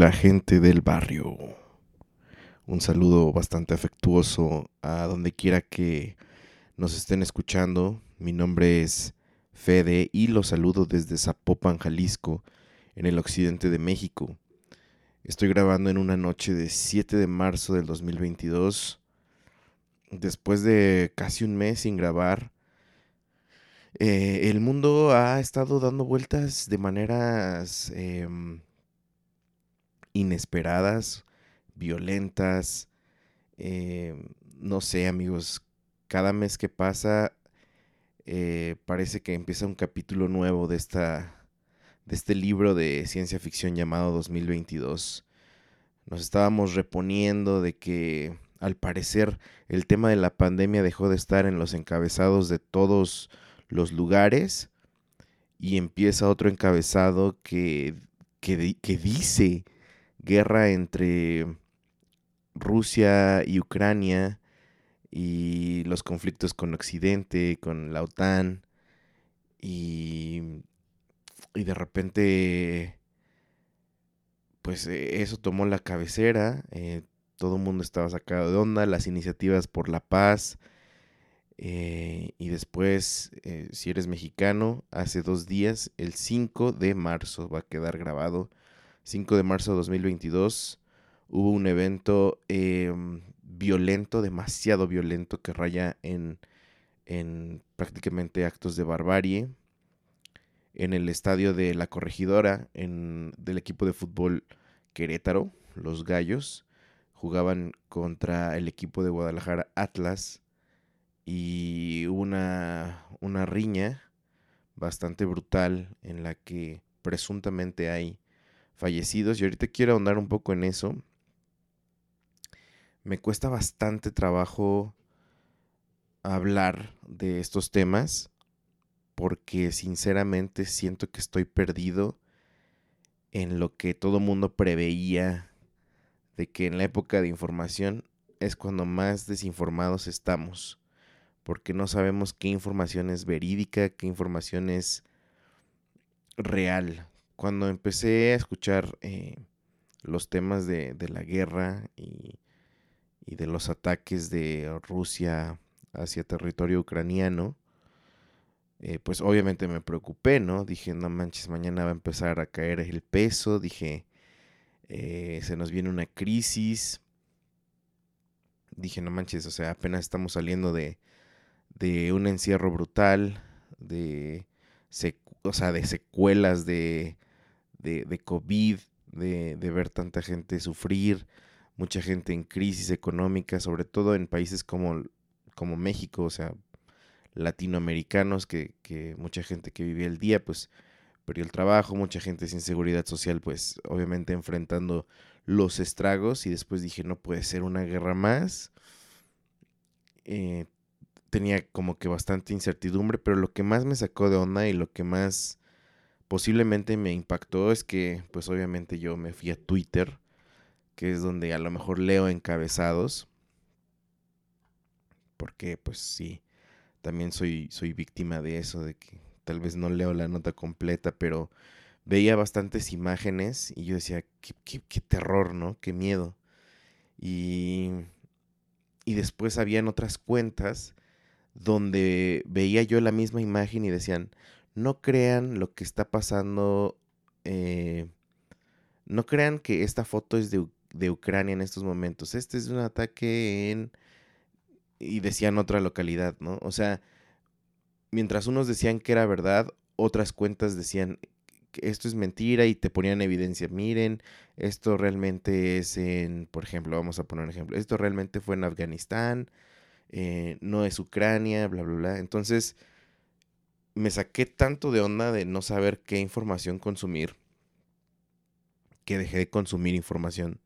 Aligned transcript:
La 0.00 0.12
gente 0.12 0.60
del 0.60 0.80
barrio. 0.80 1.36
Un 2.66 2.80
saludo 2.80 3.34
bastante 3.34 3.74
afectuoso 3.74 4.70
a 4.80 5.02
donde 5.02 5.30
quiera 5.30 5.60
que 5.60 6.16
nos 6.78 6.96
estén 6.96 7.20
escuchando. 7.20 8.00
Mi 8.18 8.32
nombre 8.32 8.80
es 8.80 9.12
Fede 9.52 10.08
y 10.10 10.28
los 10.28 10.46
saludo 10.46 10.86
desde 10.86 11.18
Zapopan, 11.18 11.76
Jalisco, 11.76 12.42
en 12.96 13.04
el 13.04 13.18
occidente 13.18 13.68
de 13.68 13.78
México. 13.78 14.38
Estoy 15.22 15.50
grabando 15.50 15.90
en 15.90 15.98
una 15.98 16.16
noche 16.16 16.54
de 16.54 16.70
7 16.70 17.18
de 17.18 17.26
marzo 17.26 17.74
del 17.74 17.84
2022. 17.84 19.02
Después 20.10 20.62
de 20.62 21.12
casi 21.14 21.44
un 21.44 21.56
mes 21.58 21.80
sin 21.80 21.98
grabar, 21.98 22.52
eh, 23.98 24.48
el 24.48 24.60
mundo 24.60 25.14
ha 25.14 25.40
estado 25.40 25.78
dando 25.78 26.06
vueltas 26.06 26.70
de 26.70 26.78
maneras 26.78 27.92
em, 27.94 28.62
inesperadas, 30.12 31.24
violentas. 31.74 32.88
Eh, 33.58 34.14
no 34.58 34.80
sé, 34.80 35.08
amigos, 35.08 35.62
cada 36.08 36.32
mes 36.32 36.58
que 36.58 36.68
pasa 36.68 37.32
eh, 38.26 38.76
parece 38.84 39.22
que 39.22 39.34
empieza 39.34 39.66
un 39.66 39.74
capítulo 39.74 40.28
nuevo 40.28 40.68
de 40.68 40.76
esta 40.76 41.34
de 42.06 42.16
este 42.16 42.34
libro 42.34 42.74
de 42.74 43.06
ciencia 43.06 43.38
ficción 43.38 43.76
llamado 43.76 44.12
2022. 44.12 45.24
Nos 46.06 46.20
estábamos 46.20 46.74
reponiendo 46.74 47.62
de 47.62 47.76
que 47.76 48.38
al 48.58 48.76
parecer 48.76 49.38
el 49.68 49.86
tema 49.86 50.10
de 50.10 50.16
la 50.16 50.30
pandemia 50.30 50.82
dejó 50.82 51.08
de 51.08 51.16
estar 51.16 51.46
en 51.46 51.58
los 51.58 51.72
encabezados 51.72 52.48
de 52.48 52.58
todos 52.58 53.30
los 53.68 53.92
lugares 53.92 54.70
y 55.58 55.76
empieza 55.76 56.28
otro 56.28 56.48
encabezado 56.48 57.38
que, 57.42 57.94
que, 58.40 58.76
que 58.80 58.96
dice 58.96 59.64
guerra 60.22 60.70
entre 60.70 61.46
Rusia 62.54 63.42
y 63.46 63.60
Ucrania 63.60 64.38
y 65.10 65.84
los 65.84 66.02
conflictos 66.02 66.54
con 66.54 66.74
Occidente, 66.74 67.58
con 67.60 67.92
la 67.92 68.02
OTAN 68.02 68.62
y, 69.60 70.62
y 71.54 71.64
de 71.64 71.74
repente 71.74 73.00
pues 74.62 74.86
eh, 74.86 75.22
eso 75.22 75.36
tomó 75.36 75.66
la 75.66 75.78
cabecera, 75.78 76.62
eh, 76.70 77.02
todo 77.36 77.56
el 77.56 77.62
mundo 77.62 77.82
estaba 77.82 78.08
sacado 78.10 78.50
de 78.50 78.58
onda, 78.58 78.86
las 78.86 79.06
iniciativas 79.06 79.66
por 79.66 79.88
la 79.88 80.00
paz 80.00 80.58
eh, 81.56 82.30
y 82.38 82.48
después 82.48 83.32
si 83.72 83.90
eres 83.90 84.06
mexicano, 84.06 84.84
hace 84.90 85.22
dos 85.22 85.46
días, 85.46 85.90
el 85.96 86.14
5 86.14 86.72
de 86.72 86.94
marzo 86.94 87.48
va 87.48 87.60
a 87.60 87.62
quedar 87.62 87.98
grabado 87.98 88.50
5 89.10 89.36
de 89.36 89.42
marzo 89.42 89.72
de 89.72 89.78
2022, 89.78 90.78
hubo 91.28 91.50
un 91.50 91.66
evento 91.66 92.38
em, 92.46 93.22
violento, 93.42 94.22
demasiado 94.22 94.86
violento, 94.86 95.42
que 95.42 95.52
raya 95.52 95.96
en, 96.04 96.38
en 97.06 97.60
prácticamente 97.74 98.44
actos 98.44 98.76
de 98.76 98.84
barbarie 98.84 99.48
en 100.74 100.92
el 100.92 101.08
estadio 101.08 101.54
de 101.54 101.74
la 101.74 101.88
corregidora 101.88 102.68
en, 102.72 103.32
del 103.36 103.58
equipo 103.58 103.84
de 103.84 103.94
fútbol 103.94 104.44
Querétaro, 104.92 105.50
los 105.74 106.04
Gallos, 106.04 106.64
jugaban 107.12 107.72
contra 107.88 108.56
el 108.56 108.68
equipo 108.68 109.02
de 109.02 109.10
Guadalajara 109.10 109.66
Atlas 109.74 110.40
y 111.26 112.06
hubo 112.06 112.20
una, 112.20 113.06
una 113.18 113.44
riña 113.44 114.04
bastante 114.76 115.24
brutal 115.24 115.96
en 116.00 116.22
la 116.22 116.36
que 116.36 116.80
presuntamente 117.02 117.90
hay 117.90 118.19
fallecidos 118.80 119.38
y 119.38 119.44
ahorita 119.44 119.66
quiero 119.66 119.92
ahondar 119.92 120.16
un 120.16 120.26
poco 120.26 120.54
en 120.54 120.64
eso. 120.64 120.96
Me 123.04 123.18
cuesta 123.18 123.50
bastante 123.50 124.10
trabajo 124.10 124.94
hablar 126.22 126.94
de 127.06 127.40
estos 127.40 127.70
temas 127.70 128.30
porque 129.14 129.70
sinceramente 129.72 130.64
siento 130.64 131.10
que 131.10 131.20
estoy 131.20 131.44
perdido 131.44 132.18
en 133.32 133.58
lo 133.58 133.76
que 133.76 133.92
todo 133.92 134.18
mundo 134.18 134.56
preveía 134.56 135.50
de 136.38 136.48
que 136.48 136.66
en 136.66 136.78
la 136.78 136.84
época 136.84 137.20
de 137.20 137.28
información 137.28 138.04
es 138.38 138.56
cuando 138.56 138.86
más 138.86 139.26
desinformados 139.26 140.06
estamos, 140.06 140.78
porque 141.42 141.74
no 141.74 141.86
sabemos 141.86 142.32
qué 142.32 142.48
información 142.48 143.10
es 143.10 143.26
verídica, 143.26 143.90
qué 143.90 144.06
información 144.06 144.70
es 144.70 145.04
real 146.38 147.09
cuando 147.40 147.68
empecé 147.68 148.34
a 148.34 148.36
escuchar 148.36 148.98
eh, 149.00 149.38
los 150.02 150.28
temas 150.28 150.66
de, 150.66 150.94
la 151.08 151.22
guerra 151.22 151.90
y, 151.96 152.38
de 153.24 153.46
los 153.46 153.70
ataques 153.70 154.28
de 154.28 154.78
Rusia 154.82 155.58
hacia 155.94 156.22
territorio 156.22 156.80
ucraniano, 156.80 157.56
eh, 158.80 158.98
pues 158.98 159.22
obviamente 159.22 159.68
me 159.68 159.80
preocupé, 159.80 160.38
¿no? 160.38 160.66
Dije, 160.66 160.92
no 160.92 161.08
manches, 161.08 161.48
mañana 161.48 161.84
va 161.84 161.88
a 161.88 161.92
empezar 161.92 162.40
a 162.40 162.46
caer 162.46 162.78
el 162.78 163.00
peso, 163.00 163.58
dije, 163.58 164.04
eh, 164.90 165.40
se 165.42 165.56
nos 165.56 165.70
viene 165.70 165.88
una 165.88 166.04
crisis, 166.04 167.00
dije, 168.76 169.00
no 169.00 169.10
manches, 169.10 169.46
o 169.46 169.50
sea, 169.50 169.70
apenas 169.70 170.00
estamos 170.00 170.34
saliendo 170.34 170.74
de, 170.74 170.98
de 171.70 172.12
un 172.12 172.26
encierro 172.26 172.70
brutal, 172.70 173.42
de, 173.78 174.44
o 175.40 175.54
sea, 175.54 175.72
de 175.72 175.86
secuelas 175.86 176.66
de 176.66 177.16
de, 177.82 178.20
COVID, 178.24 178.78
de, 179.12 179.70
ver 179.70 179.90
tanta 179.90 180.22
gente 180.22 180.60
sufrir, 180.60 181.26
mucha 181.76 182.02
gente 182.02 182.32
en 182.32 182.44
crisis 182.44 182.90
económica, 182.90 183.60
sobre 183.60 183.84
todo 183.84 184.14
en 184.14 184.26
países 184.26 184.64
como, 184.64 185.04
como 185.54 185.76
México, 185.76 186.24
o 186.24 186.30
sea, 186.30 186.54
latinoamericanos, 187.34 188.46
que, 188.46 188.74
que 188.82 189.14
mucha 189.16 189.42
gente 189.42 189.70
que 189.70 189.84
vivía 189.84 190.06
el 190.06 190.18
día, 190.18 190.44
pues 190.44 190.70
perdió 191.24 191.44
el 191.44 191.52
trabajo, 191.52 191.94
mucha 191.94 192.20
gente 192.20 192.48
sin 192.48 192.60
seguridad 192.60 193.06
social, 193.06 193.40
pues 193.40 193.80
obviamente 193.88 194.32
enfrentando 194.32 195.06
los 195.46 195.78
estragos 195.80 196.44
y 196.46 196.50
después 196.50 196.82
dije, 196.82 197.04
no 197.04 197.16
puede 197.16 197.44
ser 197.44 197.62
una 197.62 197.82
guerra 197.82 198.14
más. 198.14 198.72
Eh, 200.24 200.66
tenía 201.30 201.64
como 201.68 201.98
que 201.98 202.08
bastante 202.08 202.52
incertidumbre, 202.52 203.18
pero 203.18 203.36
lo 203.36 203.52
que 203.52 203.62
más 203.62 203.84
me 203.84 203.94
sacó 203.94 204.28
de 204.28 204.36
onda 204.36 204.68
y 204.68 204.72
lo 204.72 204.90
que 204.90 205.04
más 205.04 205.59
posiblemente 206.30 206.96
me 206.96 207.12
impactó 207.12 207.72
es 207.72 207.82
que, 207.82 208.22
pues 208.30 208.48
obviamente 208.48 209.00
yo 209.00 209.16
me 209.16 209.32
fui 209.32 209.50
a 209.50 209.56
Twitter, 209.56 210.20
que 210.94 211.10
es 211.10 211.22
donde 211.22 211.52
a 211.52 211.58
lo 211.58 211.72
mejor 211.72 211.98
leo 211.98 212.28
encabezados, 212.28 213.26
porque 215.36 215.76
pues 215.76 215.98
sí, 215.98 216.40
también 217.02 217.32
soy, 217.32 217.66
soy 217.72 217.94
víctima 217.94 218.42
de 218.42 218.58
eso, 218.58 218.84
de 218.84 218.94
que 218.94 219.18
tal 219.42 219.58
vez 219.58 219.74
no 219.74 219.90
leo 219.90 220.14
la 220.14 220.28
nota 220.28 220.52
completa, 220.52 221.10
pero 221.10 221.50
veía 222.04 222.36
bastantes 222.36 222.92
imágenes 222.92 223.72
y 223.74 223.86
yo 223.86 223.96
decía, 223.96 224.24
qué, 224.40 225.00
terror, 225.00 225.52
¿no? 225.52 225.78
Qué 225.80 225.92
miedo. 225.92 226.36
Y, 227.18 227.90
y 229.04 229.14
después 229.14 229.58
habían 229.58 229.88
otras 229.88 230.16
cuentas 230.16 230.94
donde 231.54 232.44
veía 232.46 232.84
yo 232.84 233.00
la 233.00 233.10
misma 233.10 233.42
imagen 233.42 233.84
y 233.84 233.90
decían, 233.90 234.30
no 234.80 235.00
crean 235.00 235.58
lo 235.58 235.74
que 235.74 235.84
está 235.84 236.08
pasando, 236.08 236.96
eh, 237.44 238.08
no 239.06 239.26
crean 239.26 239.58
que 239.58 239.82
esta 239.82 240.04
foto 240.04 240.38
es 240.38 240.50
de, 240.50 241.10
Ucrania 241.10 241.52
en 241.52 241.62
estos 241.62 241.84
momentos, 241.84 242.34
este 242.34 242.58
es 242.58 242.68
un 242.68 242.78
ataque 242.78 243.70
en... 243.70 243.92
y 244.98 245.20
decían 245.20 245.58
otra 245.58 245.80
localidad, 245.80 246.36
¿no? 246.40 246.58
O 246.62 246.72
sea, 246.72 247.00
mientras 248.10 248.46
unos 248.46 248.66
decían 248.66 249.00
que 249.00 249.12
era 249.12 249.26
verdad, 249.26 249.68
otras 249.96 250.32
cuentas 250.32 250.76
decían 250.76 251.18
que 251.72 251.88
esto 251.88 252.08
es 252.08 252.14
mentira 252.14 252.66
y 252.66 252.74
te 252.74 252.90
ponían 252.90 253.22
evidencia. 253.22 253.68
Miren, 253.68 254.22
esto 254.56 254.96
realmente 254.96 255.78
es 255.78 255.96
en, 255.96 256.48
por 256.50 256.64
ejemplo, 256.64 256.96
vamos 256.96 257.18
a 257.18 257.24
poner 257.24 257.44
un 257.44 257.50
ejemplo, 257.50 257.76
esto 257.76 257.96
realmente 257.96 258.40
fue 258.40 258.56
en 258.56 258.64
Afganistán, 258.64 259.50
eh, 260.10 260.58
no 260.60 260.84
es 260.84 260.98
Ucrania, 260.98 261.68
bla, 261.68 261.82
bla, 261.82 261.94
bla. 261.94 262.18
Entonces, 262.18 262.76
me 263.94 264.10
saqué 264.10 264.46
tanto 264.46 264.92
de 264.92 265.00
onda 265.00 265.32
de 265.32 265.44
no 265.44 265.62
saber 265.62 266.00
qué 266.00 266.18
información 266.18 266.78
consumir, 266.78 267.36
que 269.04 269.18
dejé 269.18 269.38
de 269.38 269.50
consumir 269.50 269.94
información. 269.94 270.60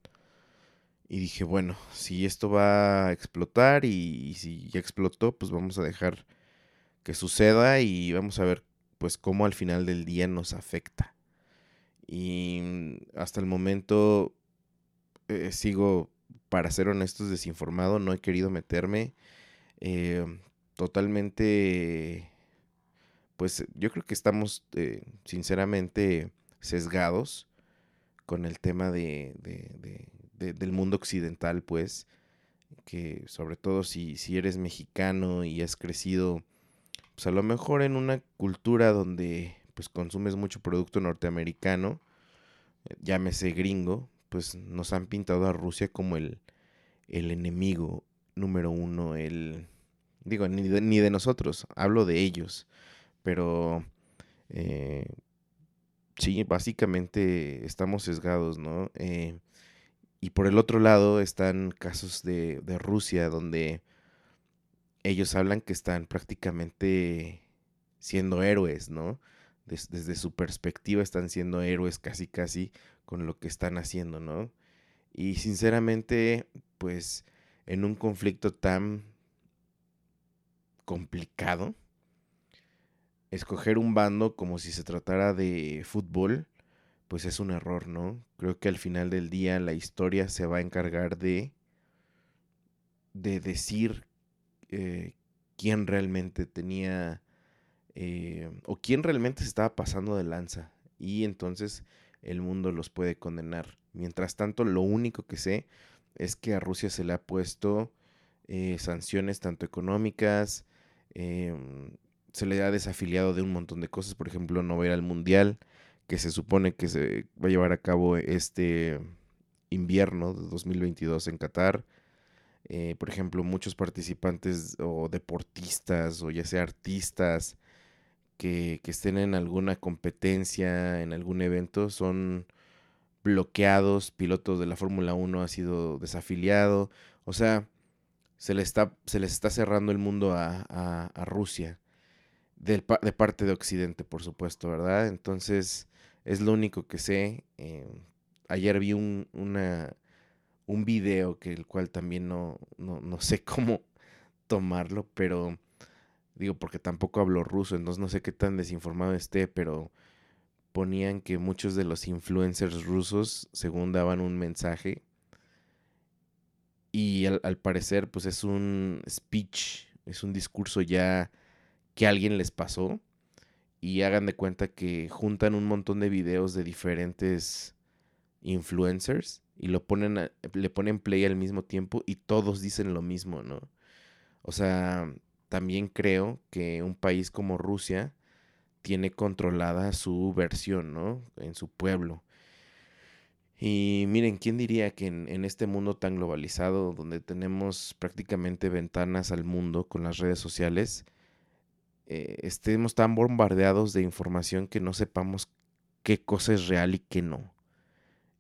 Y 1.08 1.18
dije, 1.18 1.44
bueno, 1.44 1.76
si 1.92 2.24
esto 2.24 2.50
va 2.50 3.08
a 3.08 3.12
explotar 3.12 3.84
y, 3.84 4.34
si 4.34 4.68
ya 4.70 4.80
explotó, 4.80 5.36
pues 5.36 5.52
vamos 5.52 5.78
a 5.78 5.82
dejar 5.82 6.24
que 7.02 7.14
suceda 7.14 7.80
y 7.80 8.12
vamos 8.12 8.38
a 8.38 8.44
ver 8.44 8.64
pues 8.98 9.18
cómo 9.18 9.44
al 9.44 9.54
final 9.54 9.84
del 9.86 10.04
día 10.04 10.26
nos 10.28 10.54
afecta. 10.54 11.14
Y 12.06 12.60
mm, 12.62 13.18
hasta 13.18 13.40
el 13.40 13.46
momento 13.46 14.34
eh, 15.28 15.52
sigo, 15.52 16.10
para 16.48 16.70
ser 16.70 16.88
honestos, 16.88 17.30
desinformado, 17.30 17.98
no 17.98 18.12
he 18.12 18.18
querido 18.18 18.50
meterme. 18.50 19.14
Eh, 19.80 20.24
totalmente, 20.74 22.30
pues 23.36 23.64
yo 23.74 23.90
creo 23.90 24.04
que 24.04 24.14
estamos 24.14 24.64
eh, 24.72 25.02
sinceramente 25.24 26.30
sesgados 26.60 27.46
con 28.26 28.46
el 28.46 28.58
tema 28.58 28.90
de, 28.90 29.34
del 30.38 30.72
mundo 30.72 30.96
occidental, 30.96 31.62
pues, 31.62 32.06
que 32.84 33.24
sobre 33.26 33.56
todo 33.56 33.84
si, 33.84 34.16
si 34.16 34.38
eres 34.38 34.56
mexicano 34.56 35.44
y 35.44 35.62
has 35.62 35.76
crecido 35.76 36.42
pues 37.14 37.26
a 37.26 37.30
lo 37.30 37.42
mejor 37.42 37.82
en 37.82 37.96
una 37.96 38.20
cultura 38.36 38.92
donde 38.92 39.56
pues 39.74 39.88
consumes 39.88 40.36
mucho 40.36 40.60
producto 40.60 41.00
norteamericano, 41.00 42.00
eh, 42.84 42.94
llámese 43.00 43.50
gringo, 43.50 44.08
pues 44.28 44.54
nos 44.54 44.92
han 44.92 45.06
pintado 45.06 45.46
a 45.46 45.52
Rusia 45.52 45.88
como 45.88 46.16
el, 46.16 46.38
el 47.08 47.30
enemigo 47.30 48.04
número 48.34 48.70
uno, 48.70 49.16
el... 49.16 49.66
Digo, 50.24 50.48
ni 50.48 50.66
de, 50.68 50.80
ni 50.80 51.00
de 51.00 51.10
nosotros, 51.10 51.66
hablo 51.76 52.06
de 52.06 52.20
ellos, 52.20 52.66
pero 53.24 53.84
eh, 54.50 55.06
sí, 56.16 56.44
básicamente 56.44 57.66
estamos 57.66 58.04
sesgados, 58.04 58.58
¿no? 58.58 58.92
Eh, 58.94 59.40
y 60.20 60.30
por 60.30 60.46
el 60.46 60.58
otro 60.58 60.78
lado 60.78 61.20
están 61.20 61.72
casos 61.72 62.22
de, 62.22 62.60
de 62.60 62.78
Rusia 62.78 63.28
donde 63.28 63.82
ellos 65.02 65.34
hablan 65.34 65.60
que 65.60 65.72
están 65.72 66.06
prácticamente 66.06 67.42
siendo 67.98 68.42
héroes, 68.44 68.88
¿no? 68.88 69.18
desde 69.66 70.14
su 70.14 70.32
perspectiva 70.32 71.02
están 71.02 71.28
siendo 71.30 71.62
héroes 71.62 71.98
casi 71.98 72.26
casi 72.26 72.70
con 73.04 73.26
lo 73.26 73.38
que 73.38 73.48
están 73.48 73.78
haciendo, 73.78 74.20
¿no? 74.20 74.50
Y 75.14 75.36
sinceramente, 75.36 76.46
pues 76.78 77.24
en 77.66 77.84
un 77.84 77.94
conflicto 77.94 78.52
tan 78.52 79.04
complicado, 80.84 81.74
escoger 83.34 83.78
un 83.78 83.94
bando 83.94 84.36
como 84.36 84.58
si 84.58 84.72
se 84.72 84.84
tratara 84.84 85.34
de 85.34 85.82
fútbol, 85.84 86.46
pues 87.08 87.24
es 87.24 87.40
un 87.40 87.50
error, 87.50 87.88
¿no? 87.88 88.24
Creo 88.38 88.58
que 88.58 88.68
al 88.68 88.78
final 88.78 89.10
del 89.10 89.30
día 89.30 89.60
la 89.60 89.72
historia 89.74 90.28
se 90.28 90.46
va 90.46 90.58
a 90.58 90.60
encargar 90.62 91.18
de 91.18 91.52
de 93.14 93.40
decir 93.40 94.06
eh, 94.68 95.14
quién 95.56 95.86
realmente 95.86 96.46
tenía 96.46 97.22
eh, 97.94 98.50
o 98.66 98.76
quién 98.76 99.02
realmente 99.02 99.42
se 99.42 99.48
estaba 99.48 99.74
pasando 99.74 100.16
de 100.16 100.24
lanza. 100.24 100.72
Y 100.98 101.24
entonces 101.24 101.84
el 102.22 102.42
mundo 102.42 102.72
los 102.72 102.90
puede 102.90 103.16
condenar. 103.16 103.78
Mientras 103.92 104.36
tanto, 104.36 104.64
lo 104.64 104.82
único 104.82 105.22
que 105.24 105.36
sé 105.36 105.66
es 106.16 106.36
que 106.36 106.54
a 106.54 106.60
Rusia 106.60 106.90
se 106.90 107.04
le 107.04 107.12
ha 107.12 107.22
puesto 107.22 107.92
eh, 108.48 108.76
sanciones 108.78 109.40
tanto 109.40 109.64
económicas, 109.64 110.64
em, 111.14 111.92
se 112.34 112.46
le 112.46 112.62
ha 112.62 112.70
desafiliado 112.70 113.34
de 113.34 113.42
un 113.42 113.52
montón 113.52 113.80
de 113.80 113.88
cosas, 113.88 114.14
por 114.14 114.28
ejemplo, 114.28 114.62
no 114.62 114.78
ver 114.78 114.92
al 114.92 115.02
Mundial, 115.02 115.58
que 116.08 116.18
se 116.18 116.30
supone 116.30 116.74
que 116.74 116.88
se 116.88 117.26
va 117.42 117.48
a 117.48 117.50
llevar 117.50 117.72
a 117.72 117.78
cabo 117.78 118.16
este 118.18 119.00
invierno 119.70 120.34
de 120.34 120.48
2022 120.50 121.28
en 121.28 121.38
Qatar. 121.38 121.84
Eh, 122.68 122.96
por 122.98 123.10
ejemplo, 123.10 123.44
muchos 123.44 123.74
participantes 123.74 124.76
o 124.80 125.08
deportistas 125.10 126.22
o 126.22 126.30
ya 126.30 126.44
sea 126.44 126.62
artistas 126.62 127.58
que, 128.36 128.80
estén 128.84 129.18
en 129.18 129.34
alguna 129.34 129.76
competencia, 129.76 131.02
en 131.02 131.12
algún 131.12 131.42
evento, 131.42 131.90
son 131.90 132.46
bloqueados, 133.24 134.10
pilotos 134.10 134.58
de 134.60 134.66
la 134.66 134.76
Fórmula 134.76 135.14
1 135.14 135.42
ha 135.42 135.48
sido 135.48 135.98
desafiliado, 135.98 136.90
o 137.24 137.32
sea, 137.32 137.68
se, 138.36 138.60
está, 138.60 138.92
se 139.06 139.20
les 139.20 139.32
está 139.32 139.50
cerrando 139.50 139.92
el 139.92 139.98
mundo 139.98 140.34
a, 140.34 141.10
Rusia, 141.26 141.78
de 142.64 143.12
parte 143.12 143.44
de 143.44 143.52
Occidente, 143.52 144.04
por 144.04 144.22
supuesto, 144.22 144.70
¿verdad? 144.70 145.08
Entonces, 145.08 145.88
es 146.24 146.40
lo 146.40 146.52
único 146.52 146.86
que 146.86 146.98
sé. 146.98 147.44
Eh, 147.58 147.86
ayer 148.48 148.78
vi 148.78 148.92
un, 148.94 149.28
un 149.32 150.84
video 150.84 151.38
que 151.38 151.52
el 151.52 151.66
cual 151.66 151.90
también 151.90 152.28
no, 152.28 152.58
no, 152.78 153.20
sé 153.20 153.42
cómo 153.44 153.82
tomarlo, 154.46 155.06
pero 155.14 155.58
digo 156.34 156.54
porque 156.54 156.78
tampoco 156.78 157.20
hablo 157.20 157.44
ruso, 157.44 157.76
entonces 157.76 158.00
no 158.00 158.08
sé 158.08 158.22
qué 158.22 158.32
tan 158.32 158.56
desinformado 158.56 159.14
esté, 159.14 159.46
pero 159.46 159.92
ponían 160.72 161.20
que 161.20 161.38
muchos 161.38 161.76
de 161.76 161.84
los 161.84 162.08
influencers 162.08 162.84
rusos, 162.84 163.48
según 163.52 163.92
daban 163.92 164.20
un 164.20 164.36
mensaje, 164.38 165.02
y 166.90 167.26
al, 167.26 167.58
parecer 167.58 168.10
pues 168.10 168.26
es 168.26 168.44
un 168.44 169.02
speech, 169.08 169.88
es 170.06 170.22
un 170.22 170.32
discurso 170.32 170.80
ya 170.80 171.30
que 171.94 172.06
alguien 172.06 172.38
les 172.38 172.50
pasó, 172.50 173.00
y 173.84 174.00
hagan 174.00 174.24
de 174.24 174.34
cuenta 174.34 174.68
que 174.68 175.10
juntan 175.10 175.54
un 175.54 175.66
montón 175.66 176.00
de 176.00 176.08
videos 176.08 176.54
de 176.54 176.64
diferentes 176.64 177.74
influencers 178.40 179.42
y 179.58 179.68
lo 179.68 179.84
ponen 179.84 180.30
le 180.54 180.70
ponen 180.70 180.98
play 180.98 181.26
al 181.26 181.36
mismo 181.36 181.64
tiempo 181.64 182.02
y 182.06 182.16
todos 182.16 182.62
dicen 182.62 182.94
lo 182.94 183.02
mismo, 183.02 183.42
¿no? 183.42 183.68
O 184.40 184.52
sea, 184.52 185.12
también 185.50 185.88
creo 185.88 186.40
que 186.48 186.82
un 186.82 186.94
país 186.94 187.30
como 187.30 187.58
Rusia 187.58 188.14
tiene 188.80 189.10
controlada 189.10 189.92
su 189.92 190.32
versión, 190.34 190.94
¿no? 190.94 191.22
En 191.36 191.54
su 191.54 191.68
pueblo. 191.68 192.22
Y 193.58 194.06
miren, 194.08 194.38
¿quién 194.38 194.56
diría 194.56 194.92
que 194.92 195.06
en, 195.08 195.44
este 195.44 195.66
mundo 195.66 195.94
tan 195.96 196.16
globalizado, 196.16 196.92
donde 196.94 197.20
tenemos 197.20 197.94
prácticamente 197.98 198.68
ventanas 198.68 199.30
al 199.30 199.44
mundo 199.44 199.88
con 199.88 200.04
las 200.04 200.18
redes 200.18 200.38
sociales, 200.38 201.04
eh, 202.06 202.36
estemos 202.42 202.94
tan 202.94 203.14
bombardeados 203.14 203.92
de 203.92 204.02
información 204.02 204.68
que 204.68 204.80
no 204.80 204.92
sepamos 204.92 205.48
qué 206.02 206.22
cosa 206.22 206.54
es 206.54 206.68
real 206.68 206.94
y 206.94 206.98
qué 206.98 207.22
no? 207.22 207.54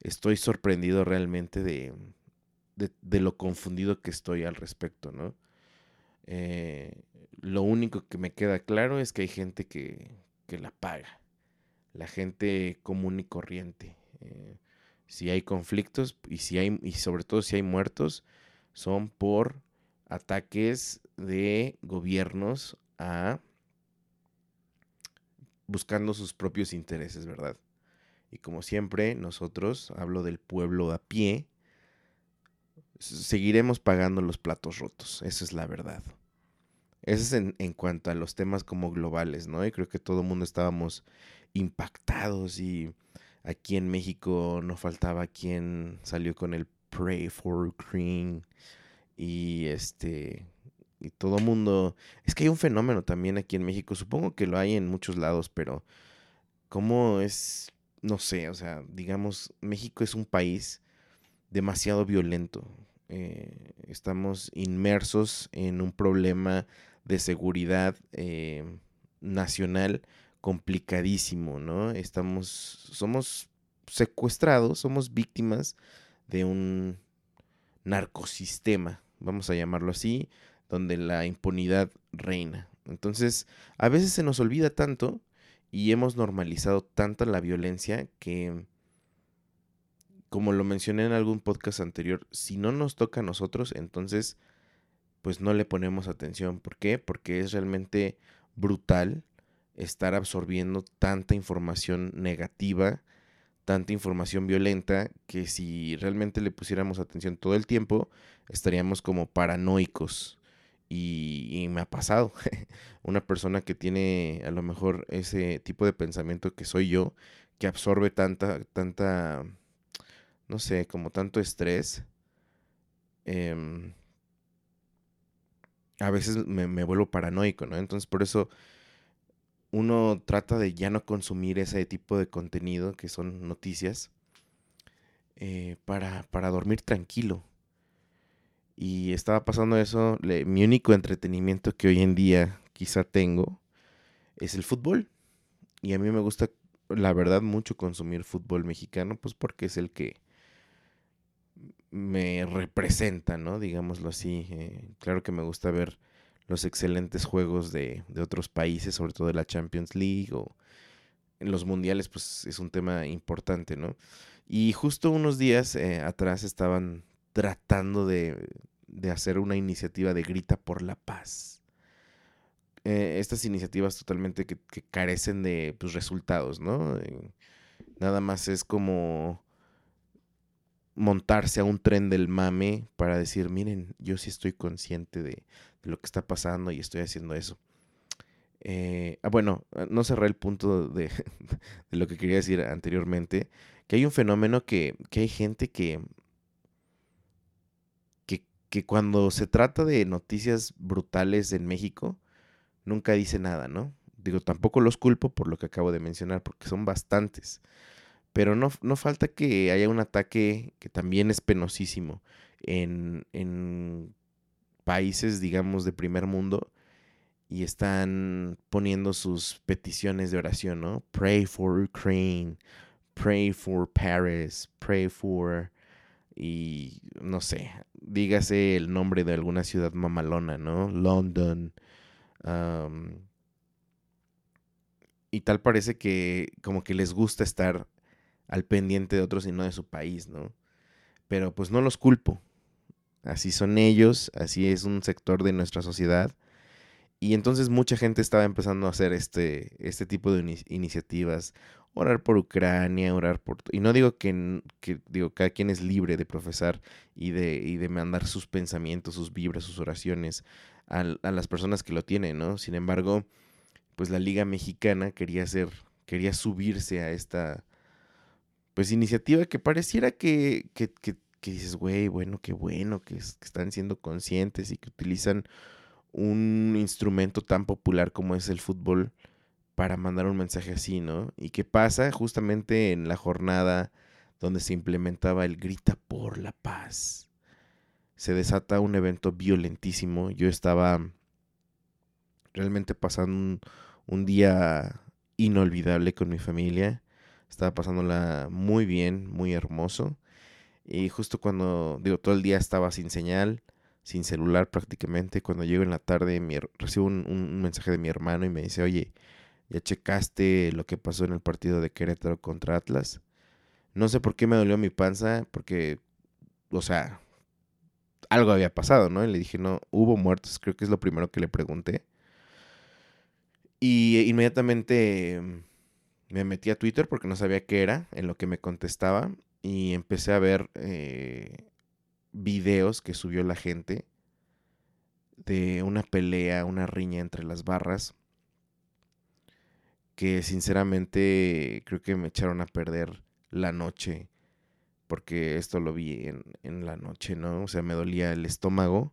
estoy 0.04 0.36
sorprendido 0.36 1.04
realmente 1.04 1.62
de, 1.64 1.92
de, 2.76 3.20
lo 3.20 3.36
confundido 3.36 4.00
que 4.00 4.10
estoy 4.10 4.44
al 4.44 4.54
respecto, 4.54 5.10
¿no? 5.10 5.34
Eh, 6.26 7.02
lo 7.40 7.62
único 7.62 8.06
que 8.06 8.18
me 8.18 8.32
queda 8.32 8.60
claro 8.60 9.00
es 9.00 9.12
que 9.12 9.22
hay 9.22 9.28
gente 9.28 9.66
que, 9.66 10.10
que 10.46 10.58
la 10.58 10.70
paga, 10.70 11.20
la 11.94 12.06
gente 12.06 12.78
común 12.82 13.18
y 13.18 13.24
corriente. 13.24 13.96
Eh, 14.20 14.58
si 15.06 15.30
hay 15.30 15.42
conflictos 15.42 16.18
y, 16.28 16.38
si 16.38 16.58
hay, 16.58 16.78
y 16.82 16.92
sobre 16.92 17.24
todo 17.24 17.42
si 17.42 17.56
hay 17.56 17.62
muertos, 17.62 18.24
son 18.74 19.08
por 19.08 19.56
ataques 20.08 21.00
de 21.16 21.78
gobiernos 21.82 22.76
a 22.98 23.40
buscando 25.66 26.14
sus 26.14 26.32
propios 26.32 26.72
intereses, 26.72 27.26
¿verdad? 27.26 27.56
Y 28.30 28.38
como 28.38 28.62
siempre, 28.62 29.14
nosotros, 29.14 29.92
hablo 29.96 30.22
del 30.22 30.38
pueblo 30.38 30.92
a 30.92 30.98
pie, 30.98 31.46
seguiremos 32.98 33.78
pagando 33.78 34.22
los 34.22 34.38
platos 34.38 34.78
rotos. 34.78 35.22
Esa 35.22 35.44
es 35.44 35.52
la 35.52 35.66
verdad. 35.66 36.02
Eso 37.02 37.22
es 37.22 37.32
en, 37.34 37.54
en, 37.58 37.74
cuanto 37.74 38.10
a 38.10 38.14
los 38.14 38.34
temas 38.34 38.64
como 38.64 38.90
globales, 38.90 39.46
¿no? 39.46 39.64
Y 39.64 39.70
creo 39.70 39.88
que 39.88 39.98
todo 39.98 40.22
el 40.22 40.26
mundo 40.26 40.44
estábamos 40.44 41.04
impactados 41.52 42.58
y 42.58 42.92
aquí 43.44 43.76
en 43.76 43.88
México 43.88 44.60
no 44.62 44.76
faltaba 44.76 45.26
quien 45.26 46.00
salió 46.02 46.34
con 46.34 46.54
el 46.54 46.66
Pray 46.90 47.28
for 47.28 47.66
Ukraine 47.66 48.42
Y 49.16 49.66
este, 49.66 50.46
y 51.04 51.10
todo 51.10 51.38
mundo, 51.38 51.96
es 52.24 52.34
que 52.34 52.44
hay 52.44 52.48
un 52.48 52.56
fenómeno 52.56 53.02
también 53.02 53.38
aquí 53.38 53.56
en 53.56 53.64
México, 53.64 53.94
supongo 53.94 54.34
que 54.34 54.46
lo 54.46 54.58
hay 54.58 54.74
en 54.74 54.88
muchos 54.88 55.16
lados, 55.16 55.48
pero 55.48 55.84
cómo 56.68 57.20
es, 57.20 57.70
no 58.02 58.18
sé, 58.18 58.48
o 58.48 58.54
sea, 58.54 58.82
digamos, 58.88 59.52
México 59.60 60.02
es 60.02 60.14
un 60.14 60.24
país 60.24 60.80
demasiado 61.50 62.04
violento. 62.04 62.66
Eh, 63.08 63.72
estamos 63.86 64.50
inmersos 64.54 65.48
en 65.52 65.80
un 65.80 65.92
problema 65.92 66.66
de 67.04 67.18
seguridad 67.18 67.96
eh, 68.12 68.64
nacional 69.20 70.02
complicadísimo, 70.40 71.60
¿no? 71.60 71.90
Estamos, 71.90 72.48
somos 72.92 73.48
secuestrados, 73.86 74.80
somos 74.80 75.12
víctimas 75.12 75.76
de 76.28 76.44
un 76.44 76.98
narcosistema, 77.84 79.02
vamos 79.20 79.50
a 79.50 79.54
llamarlo 79.54 79.90
así, 79.90 80.28
donde 80.68 80.96
la 80.96 81.26
impunidad 81.26 81.90
reina. 82.12 82.68
Entonces, 82.84 83.46
a 83.78 83.88
veces 83.88 84.12
se 84.12 84.22
nos 84.22 84.40
olvida 84.40 84.70
tanto 84.70 85.20
y 85.70 85.90
hemos 85.92 86.16
normalizado 86.16 86.82
tanta 86.82 87.24
la 87.24 87.40
violencia 87.40 88.08
que, 88.18 88.66
como 90.28 90.52
lo 90.52 90.64
mencioné 90.64 91.06
en 91.06 91.12
algún 91.12 91.40
podcast 91.40 91.80
anterior, 91.80 92.26
si 92.30 92.56
no 92.56 92.72
nos 92.72 92.96
toca 92.96 93.20
a 93.20 93.24
nosotros, 93.24 93.72
entonces, 93.74 94.36
pues 95.22 95.40
no 95.40 95.54
le 95.54 95.64
ponemos 95.64 96.08
atención. 96.08 96.60
¿Por 96.60 96.76
qué? 96.76 96.98
Porque 96.98 97.40
es 97.40 97.52
realmente 97.52 98.18
brutal 98.54 99.24
estar 99.76 100.14
absorbiendo 100.14 100.84
tanta 100.98 101.34
información 101.34 102.12
negativa, 102.14 103.02
tanta 103.64 103.92
información 103.92 104.46
violenta, 104.46 105.10
que 105.26 105.46
si 105.46 105.96
realmente 105.96 106.40
le 106.40 106.50
pusiéramos 106.50 106.98
atención 106.98 107.36
todo 107.36 107.54
el 107.54 107.66
tiempo, 107.66 108.10
estaríamos 108.48 109.02
como 109.02 109.26
paranoicos 109.26 110.38
y, 110.94 111.68
me 111.68 111.80
ha 111.80 111.86
pasado. 111.86 112.32
Una 113.02 113.24
persona 113.26 113.60
que 113.62 113.74
tiene 113.74 114.42
a 114.46 114.50
lo 114.50 114.62
mejor 114.62 115.06
ese 115.08 115.58
tipo 115.58 115.84
de 115.84 115.92
pensamiento 115.92 116.54
que 116.54 116.64
soy 116.64 116.88
yo, 116.88 117.14
que 117.58 117.66
absorbe 117.66 118.10
tanta, 118.10 118.62
tanta, 118.72 119.44
no 120.48 120.58
sé, 120.58 120.86
como 120.86 121.10
tanto 121.10 121.40
estrés. 121.40 122.04
Em, 123.24 123.94
a 126.00 126.10
veces 126.10 126.46
me, 126.46 126.84
vuelvo 126.84 127.10
paranoico, 127.10 127.66
¿no? 127.66 127.76
Entonces 127.76 128.06
por 128.06 128.22
eso 128.22 128.48
uno 129.70 130.22
trata 130.24 130.58
de 130.58 130.74
ya 130.74 130.90
no 130.90 131.04
consumir 131.04 131.58
ese 131.58 131.84
tipo 131.86 132.18
de 132.18 132.28
contenido 132.28 132.92
que 132.92 133.08
son 133.08 133.48
noticias 133.48 134.10
eh, 135.36 135.76
para, 135.84 136.24
para 136.30 136.50
dormir 136.50 136.82
tranquilo. 136.82 137.42
Y 138.76 139.12
estaba 139.12 139.44
pasando 139.44 139.76
eso, 139.78 140.18
mi 140.22 140.64
único 140.64 140.92
entretenimiento 140.94 141.76
que 141.76 141.88
hoy 141.88 142.00
en 142.00 142.14
día 142.14 142.60
quizá 142.72 143.04
tengo 143.04 143.60
es 144.36 144.54
el 144.54 144.64
fútbol. 144.64 145.08
Y 145.82 145.92
a 145.92 145.98
mí 145.98 146.10
me 146.10 146.20
gusta, 146.20 146.50
la 146.88 147.12
verdad, 147.12 147.42
mucho 147.42 147.76
consumir 147.76 148.24
fútbol 148.24 148.64
mexicano, 148.64 149.16
pues 149.16 149.34
porque 149.34 149.66
es 149.66 149.76
el 149.76 149.90
que 149.90 150.16
me 151.90 152.44
representa, 152.46 153.36
¿no? 153.36 153.60
Digámoslo 153.60 154.08
así. 154.08 154.48
Eh, 154.50 154.90
claro 154.98 155.22
que 155.22 155.30
me 155.30 155.42
gusta 155.42 155.70
ver 155.70 155.98
los 156.48 156.64
excelentes 156.64 157.24
juegos 157.24 157.70
de, 157.70 158.02
de, 158.08 158.22
otros 158.22 158.48
países, 158.48 158.96
sobre 158.96 159.12
todo 159.12 159.28
de 159.28 159.34
la 159.34 159.44
Champions 159.44 159.94
League 159.94 160.30
o 160.32 160.56
en 161.40 161.50
los 161.50 161.64
mundiales, 161.64 162.08
pues 162.08 162.44
es 162.46 162.58
un 162.58 162.70
tema 162.70 163.06
importante, 163.06 163.76
¿no? 163.76 163.96
Y 164.46 164.72
justo 164.72 165.10
unos 165.10 165.38
días 165.38 165.76
eh, 165.76 166.00
atrás 166.00 166.42
estaban 166.42 167.04
tratando 167.34 168.06
de, 168.06 168.48
hacer 169.12 169.38
una 169.38 169.56
iniciativa 169.56 170.14
de 170.14 170.22
Grita 170.22 170.56
por 170.56 170.80
la 170.80 170.94
Paz. 170.94 171.60
Eh, 172.84 173.18
estas 173.18 173.44
iniciativas 173.44 173.98
totalmente 173.98 174.46
que, 174.46 174.56
carecen 174.90 175.42
de 175.42 175.74
pues, 175.78 175.92
resultados, 175.92 176.60
¿no? 176.60 176.96
Eh, 176.96 177.32
nada 177.98 178.20
más 178.20 178.48
es 178.48 178.64
como 178.64 179.42
montarse 180.94 181.58
a 181.58 181.64
un 181.64 181.78
tren 181.78 182.08
del 182.08 182.28
mame 182.28 182.86
para 182.96 183.18
decir, 183.18 183.50
miren, 183.50 183.96
yo 183.98 184.16
sí 184.16 184.30
estoy 184.30 184.52
consciente 184.52 185.22
de, 185.22 185.42
lo 185.82 185.98
que 186.00 186.06
está 186.06 186.26
pasando 186.26 186.70
y 186.70 186.78
estoy 186.78 187.00
haciendo 187.00 187.34
eso. 187.34 187.58
Eh, 188.60 189.18
ah, 189.22 189.28
bueno, 189.28 189.64
no 189.90 190.04
cerré 190.04 190.28
el 190.28 190.36
punto 190.36 190.88
de, 190.88 191.08
de, 191.90 191.96
lo 191.96 192.06
que 192.06 192.16
quería 192.16 192.36
decir 192.36 192.60
anteriormente, 192.60 193.48
que 193.88 193.96
hay 193.96 194.04
un 194.04 194.12
fenómeno 194.12 194.64
que, 194.64 194.94
que 195.10 195.20
hay 195.20 195.28
gente 195.28 195.68
que, 195.68 196.00
que 198.74 198.84
cuando 198.84 199.30
se 199.30 199.46
trata 199.46 199.84
de 199.84 200.04
noticias 200.04 200.74
brutales 200.78 201.52
en 201.52 201.64
México, 201.64 202.18
nunca 202.84 203.12
dice 203.12 203.38
nada, 203.38 203.68
¿no? 203.68 203.94
Digo, 204.16 204.40
tampoco 204.40 204.80
los 204.80 204.96
culpo 204.96 205.32
por 205.32 205.46
lo 205.46 205.56
que 205.56 205.66
acabo 205.66 205.92
de 205.92 206.00
mencionar, 206.00 206.42
porque 206.42 206.66
son 206.66 206.84
bastantes. 206.84 207.60
Pero 208.32 208.56
no, 208.56 208.72
no 208.82 208.96
falta 208.96 209.28
que 209.28 209.70
haya 209.70 209.88
un 209.88 210.00
ataque 210.00 210.74
que 210.80 210.88
también 210.88 211.30
es 211.30 211.40
penosísimo 211.40 212.20
en, 212.62 213.28
en 213.32 214.12
países, 214.82 215.40
digamos, 215.40 215.84
de 215.84 215.92
primer 215.92 216.26
mundo 216.26 216.72
y 217.48 217.62
están 217.62 218.58
poniendo 218.70 219.12
sus 219.12 219.62
peticiones 219.66 220.32
de 220.32 220.38
oración, 220.38 220.80
¿no? 220.80 221.04
Pray 221.12 221.46
for 221.46 221.78
Ukraine, 221.78 222.56
pray 223.14 223.52
for 223.52 223.88
Paris, 223.88 224.68
pray 224.80 225.08
for 225.08 225.70
y 226.36 227.00
no 227.20 227.40
sé, 227.40 227.70
dígase 228.00 228.76
el 228.76 228.92
nombre 228.92 229.24
de 229.24 229.34
alguna 229.34 229.64
ciudad 229.64 229.92
mamalona, 229.92 230.58
¿no? 230.58 230.90
London. 230.90 231.72
y 235.30 235.40
tal 235.40 235.60
parece 235.60 235.96
que 235.96 236.52
como 236.62 236.84
que 236.84 236.94
les 236.94 237.12
gusta 237.12 237.44
estar 237.44 237.86
al 238.48 238.64
pendiente 238.64 239.16
de 239.16 239.22
otros 239.22 239.46
y 239.46 239.52
no 239.52 239.64
de 239.64 239.72
su 239.72 239.84
país, 239.84 240.28
¿no? 240.28 240.52
Pero 241.28 241.54
pues 241.54 241.70
no 241.70 241.80
los 241.80 241.96
culpo. 241.98 242.42
Así 243.22 243.52
son 243.52 243.78
ellos, 243.78 244.30
así 244.34 244.68
es 244.68 244.84
un 244.84 245.02
sector 245.02 245.42
de 245.42 245.52
nuestra 245.52 245.82
sociedad. 245.82 246.34
Y 247.20 247.34
entonces 247.34 247.70
mucha 247.70 247.96
gente 247.96 248.20
estaba 248.20 248.44
empezando 248.44 248.86
a 248.86 248.90
hacer 248.90 249.12
este, 249.12 249.74
este 249.78 250.04
tipo 250.06 250.32
de 250.32 250.62
iniciativas 250.68 251.54
orar 251.94 252.22
por 252.22 252.36
Ucrania, 252.36 253.14
orar 253.14 253.40
por... 253.40 253.58
Y 253.70 253.80
no 253.80 253.92
digo 253.92 254.18
que, 254.18 254.62
que, 254.80 255.00
digo, 255.08 255.30
cada 255.30 255.50
quien 255.50 255.70
es 255.70 255.80
libre 255.80 256.16
de 256.16 256.26
profesar 256.26 256.82
y 257.14 257.30
de, 257.30 257.54
y 257.56 257.76
de 257.76 257.88
mandar 257.88 258.26
sus 258.26 258.46
pensamientos, 258.46 259.14
sus 259.14 259.32
vibras, 259.32 259.64
sus 259.64 259.78
oraciones 259.78 260.44
a, 260.88 261.00
a, 261.22 261.30
las 261.30 261.46
personas 261.46 261.82
que 261.82 261.92
lo 261.92 262.04
tienen, 262.04 262.38
¿no? 262.38 262.58
Sin 262.58 262.74
embargo, 262.74 263.24
pues 263.94 264.10
la 264.10 264.18
Liga 264.18 264.44
Mexicana 264.44 265.12
quería 265.12 265.44
hacer, 265.44 265.68
quería 266.04 266.32
subirse 266.32 267.00
a 267.00 267.12
esta, 267.12 267.64
pues, 268.74 268.90
iniciativa 268.90 269.46
que 269.46 269.60
pareciera 269.60 270.10
que, 270.10 270.66
que, 270.74 270.92
que, 270.92 271.16
que 271.40 271.52
dices, 271.52 271.76
güey, 271.76 272.08
bueno, 272.08 272.40
qué 272.42 272.52
bueno, 272.52 273.00
que, 273.02 273.14
que 273.14 273.44
están 273.44 273.70
siendo 273.70 274.00
conscientes 274.00 274.72
y 274.72 274.78
que 274.78 274.88
utilizan 274.88 275.44
un 276.10 276.74
instrumento 276.76 277.40
tan 277.40 277.66
popular 277.66 278.12
como 278.12 278.34
es 278.34 278.48
el 278.48 278.60
fútbol 278.60 279.12
para 279.74 279.96
mandar 279.96 280.26
un 280.26 280.36
mensaje 280.36 280.72
así, 280.72 281.00
¿no? 281.00 281.32
Y 281.36 281.50
qué 281.50 281.64
pasa 281.64 282.10
justamente 282.12 282.92
en 282.92 283.08
la 283.08 283.16
jornada 283.16 283.90
donde 284.40 284.60
se 284.60 284.72
implementaba 284.72 285.44
el 285.44 285.56
grita 285.56 285.96
por 286.08 286.38
la 286.38 286.52
paz. 286.52 287.28
Se 288.16 288.34
desata 288.34 288.80
un 288.80 288.94
evento 288.94 289.32
violentísimo. 289.32 290.30
Yo 290.30 290.48
estaba 290.48 291.00
realmente 292.52 292.94
pasando 292.94 293.58
un, 294.06 294.26
día 294.26 295.00
inolvidable 295.36 296.14
con 296.14 296.28
mi 296.28 296.38
familia. 296.38 297.02
Estaba 297.50 297.74
pasándola 297.74 298.48
muy 298.50 298.86
bien, 298.86 299.28
muy 299.28 299.52
hermoso. 299.52 300.16
Y 300.84 301.08
justo 301.08 301.40
cuando, 301.40 301.98
digo, 302.02 302.18
todo 302.18 302.34
el 302.34 302.42
día 302.42 302.58
estaba 302.58 302.90
sin 302.90 303.10
señal, 303.10 303.62
sin 304.02 304.24
celular 304.24 304.70
prácticamente. 304.70 305.42
Cuando 305.42 305.64
llego 305.64 305.82
en 305.82 305.90
la 305.90 305.98
tarde, 305.98 306.40
recibo 306.78 307.06
un, 307.06 307.26
un 307.26 307.62
mensaje 307.62 307.90
de 307.90 307.98
mi 307.98 308.08
hermano 308.08 308.44
y 308.44 308.50
me 308.50 308.62
dice, 308.62 308.82
oye, 308.82 309.12
¿Ya 309.68 309.80
checaste 309.80 310.72
lo 310.72 310.86
que 310.86 310.98
pasó 310.98 311.24
en 311.24 311.32
el 311.32 311.40
partido 311.40 311.80
de 311.80 311.90
Querétaro 311.90 312.40
contra 312.40 312.76
Atlas? 312.76 313.20
No 313.94 314.08
sé 314.08 314.20
por 314.20 314.34
qué 314.36 314.46
me 314.46 314.56
dolió 314.56 314.76
mi 314.78 314.90
panza, 314.90 315.46
porque, 315.50 315.98
o 316.70 316.82
sea, 316.82 317.20
algo 318.28 318.52
había 318.52 318.74
pasado, 318.74 319.08
¿no? 319.10 319.24
Y 319.24 319.28
le 319.32 319.38
dije, 319.38 319.58
no, 319.58 319.80
hubo 319.90 320.16
muertos, 320.16 320.58
creo 320.58 320.76
que 320.76 320.84
es 320.84 320.90
lo 320.90 321.00
primero 321.00 321.30
que 321.30 321.40
le 321.40 321.48
pregunté. 321.48 322.04
Y 323.80 324.20
inmediatamente 324.26 325.40
me 326.28 326.44
metí 326.44 326.70
a 326.70 326.78
Twitter 326.78 327.08
porque 327.08 327.28
no 327.28 327.36
sabía 327.36 327.64
qué 327.66 327.82
era, 327.82 328.08
en 328.12 328.26
lo 328.26 328.36
que 328.36 328.46
me 328.46 328.58
contestaba, 328.58 329.30
y 329.62 329.94
empecé 329.94 330.32
a 330.32 330.38
ver 330.38 330.70
eh, 330.74 331.68
videos 332.32 333.02
que 333.02 333.14
subió 333.14 333.44
la 333.44 333.54
gente 333.56 334.04
de 335.36 335.82
una 335.82 336.02
pelea, 336.02 336.64
una 336.64 336.86
riña 336.86 337.20
entre 337.20 337.44
las 337.44 337.64
barras 337.64 338.14
que 340.14 340.42
sinceramente 340.42 341.82
creo 341.86 342.02
que 342.02 342.16
me 342.16 342.28
echaron 342.28 342.60
a 342.60 342.66
perder 342.66 343.22
la 343.50 343.72
noche 343.72 344.28
porque 345.06 345.58
esto 345.58 345.80
lo 345.80 345.92
vi 345.92 346.26
en, 346.26 346.42
en 346.62 346.86
la 346.86 346.96
noche, 346.96 347.36
¿no? 347.36 347.62
O 347.64 347.68
sea, 347.68 347.82
me 347.82 347.94
dolía 347.94 348.32
el 348.32 348.46
estómago 348.46 349.12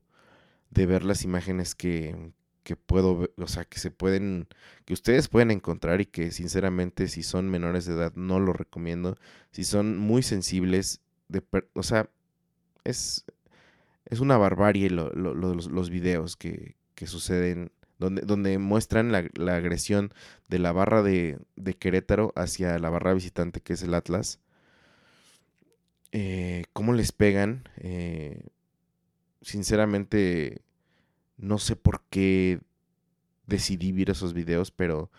de 0.69 0.85
ver 0.85 1.03
las 1.03 1.23
imágenes 1.23 1.75
que, 1.75 2.31
que 2.63 2.75
puedo, 2.75 3.29
o 3.35 3.47
sea, 3.47 3.65
que 3.65 3.79
se 3.79 3.91
pueden, 3.91 4.47
que 4.85 4.93
ustedes 4.93 5.27
pueden 5.27 5.51
encontrar 5.51 6.01
y 6.01 6.05
que 6.05 6.31
sinceramente 6.31 7.07
si 7.07 7.23
son 7.23 7.49
menores 7.49 7.85
de 7.85 7.93
edad 7.93 8.13
no 8.15 8.39
lo 8.39 8.53
recomiendo. 8.53 9.17
Si 9.51 9.63
son 9.63 9.97
muy 9.97 10.23
sensibles, 10.23 11.01
de, 11.27 11.43
o 11.73 11.83
sea, 11.83 12.09
es, 12.83 13.25
es 14.05 14.19
una 14.19 14.37
barbarie 14.37 14.89
lo, 14.89 15.11
lo, 15.11 15.33
los, 15.33 15.69
los, 15.69 15.89
videos 15.89 16.35
que, 16.35 16.75
que 16.95 17.07
suceden, 17.07 17.71
donde, 18.01 18.23
donde 18.23 18.57
muestran 18.57 19.11
la, 19.11 19.29
la, 19.35 19.55
agresión 19.55 20.11
de 20.49 20.57
la 20.57 20.71
barra 20.71 21.03
de, 21.03 21.37
de, 21.55 21.75
Querétaro 21.75 22.33
hacia 22.35 22.79
la 22.79 22.89
barra 22.89 23.13
visitante 23.13 23.61
que 23.61 23.73
es 23.73 23.83
el 23.83 23.93
Atlas. 23.93 24.39
Eh, 26.11 26.63
¿Cómo 26.73 26.93
les 26.93 27.11
pegan? 27.11 27.69
Eh, 27.77 28.47
sinceramente 29.43 30.63
no 31.37 31.59
sé 31.59 31.75
por 31.75 32.01
qué 32.09 32.59
decidí 33.45 33.91
ver 33.91 34.09
esos 34.09 34.33
videos, 34.33 34.71
pero 34.71 35.11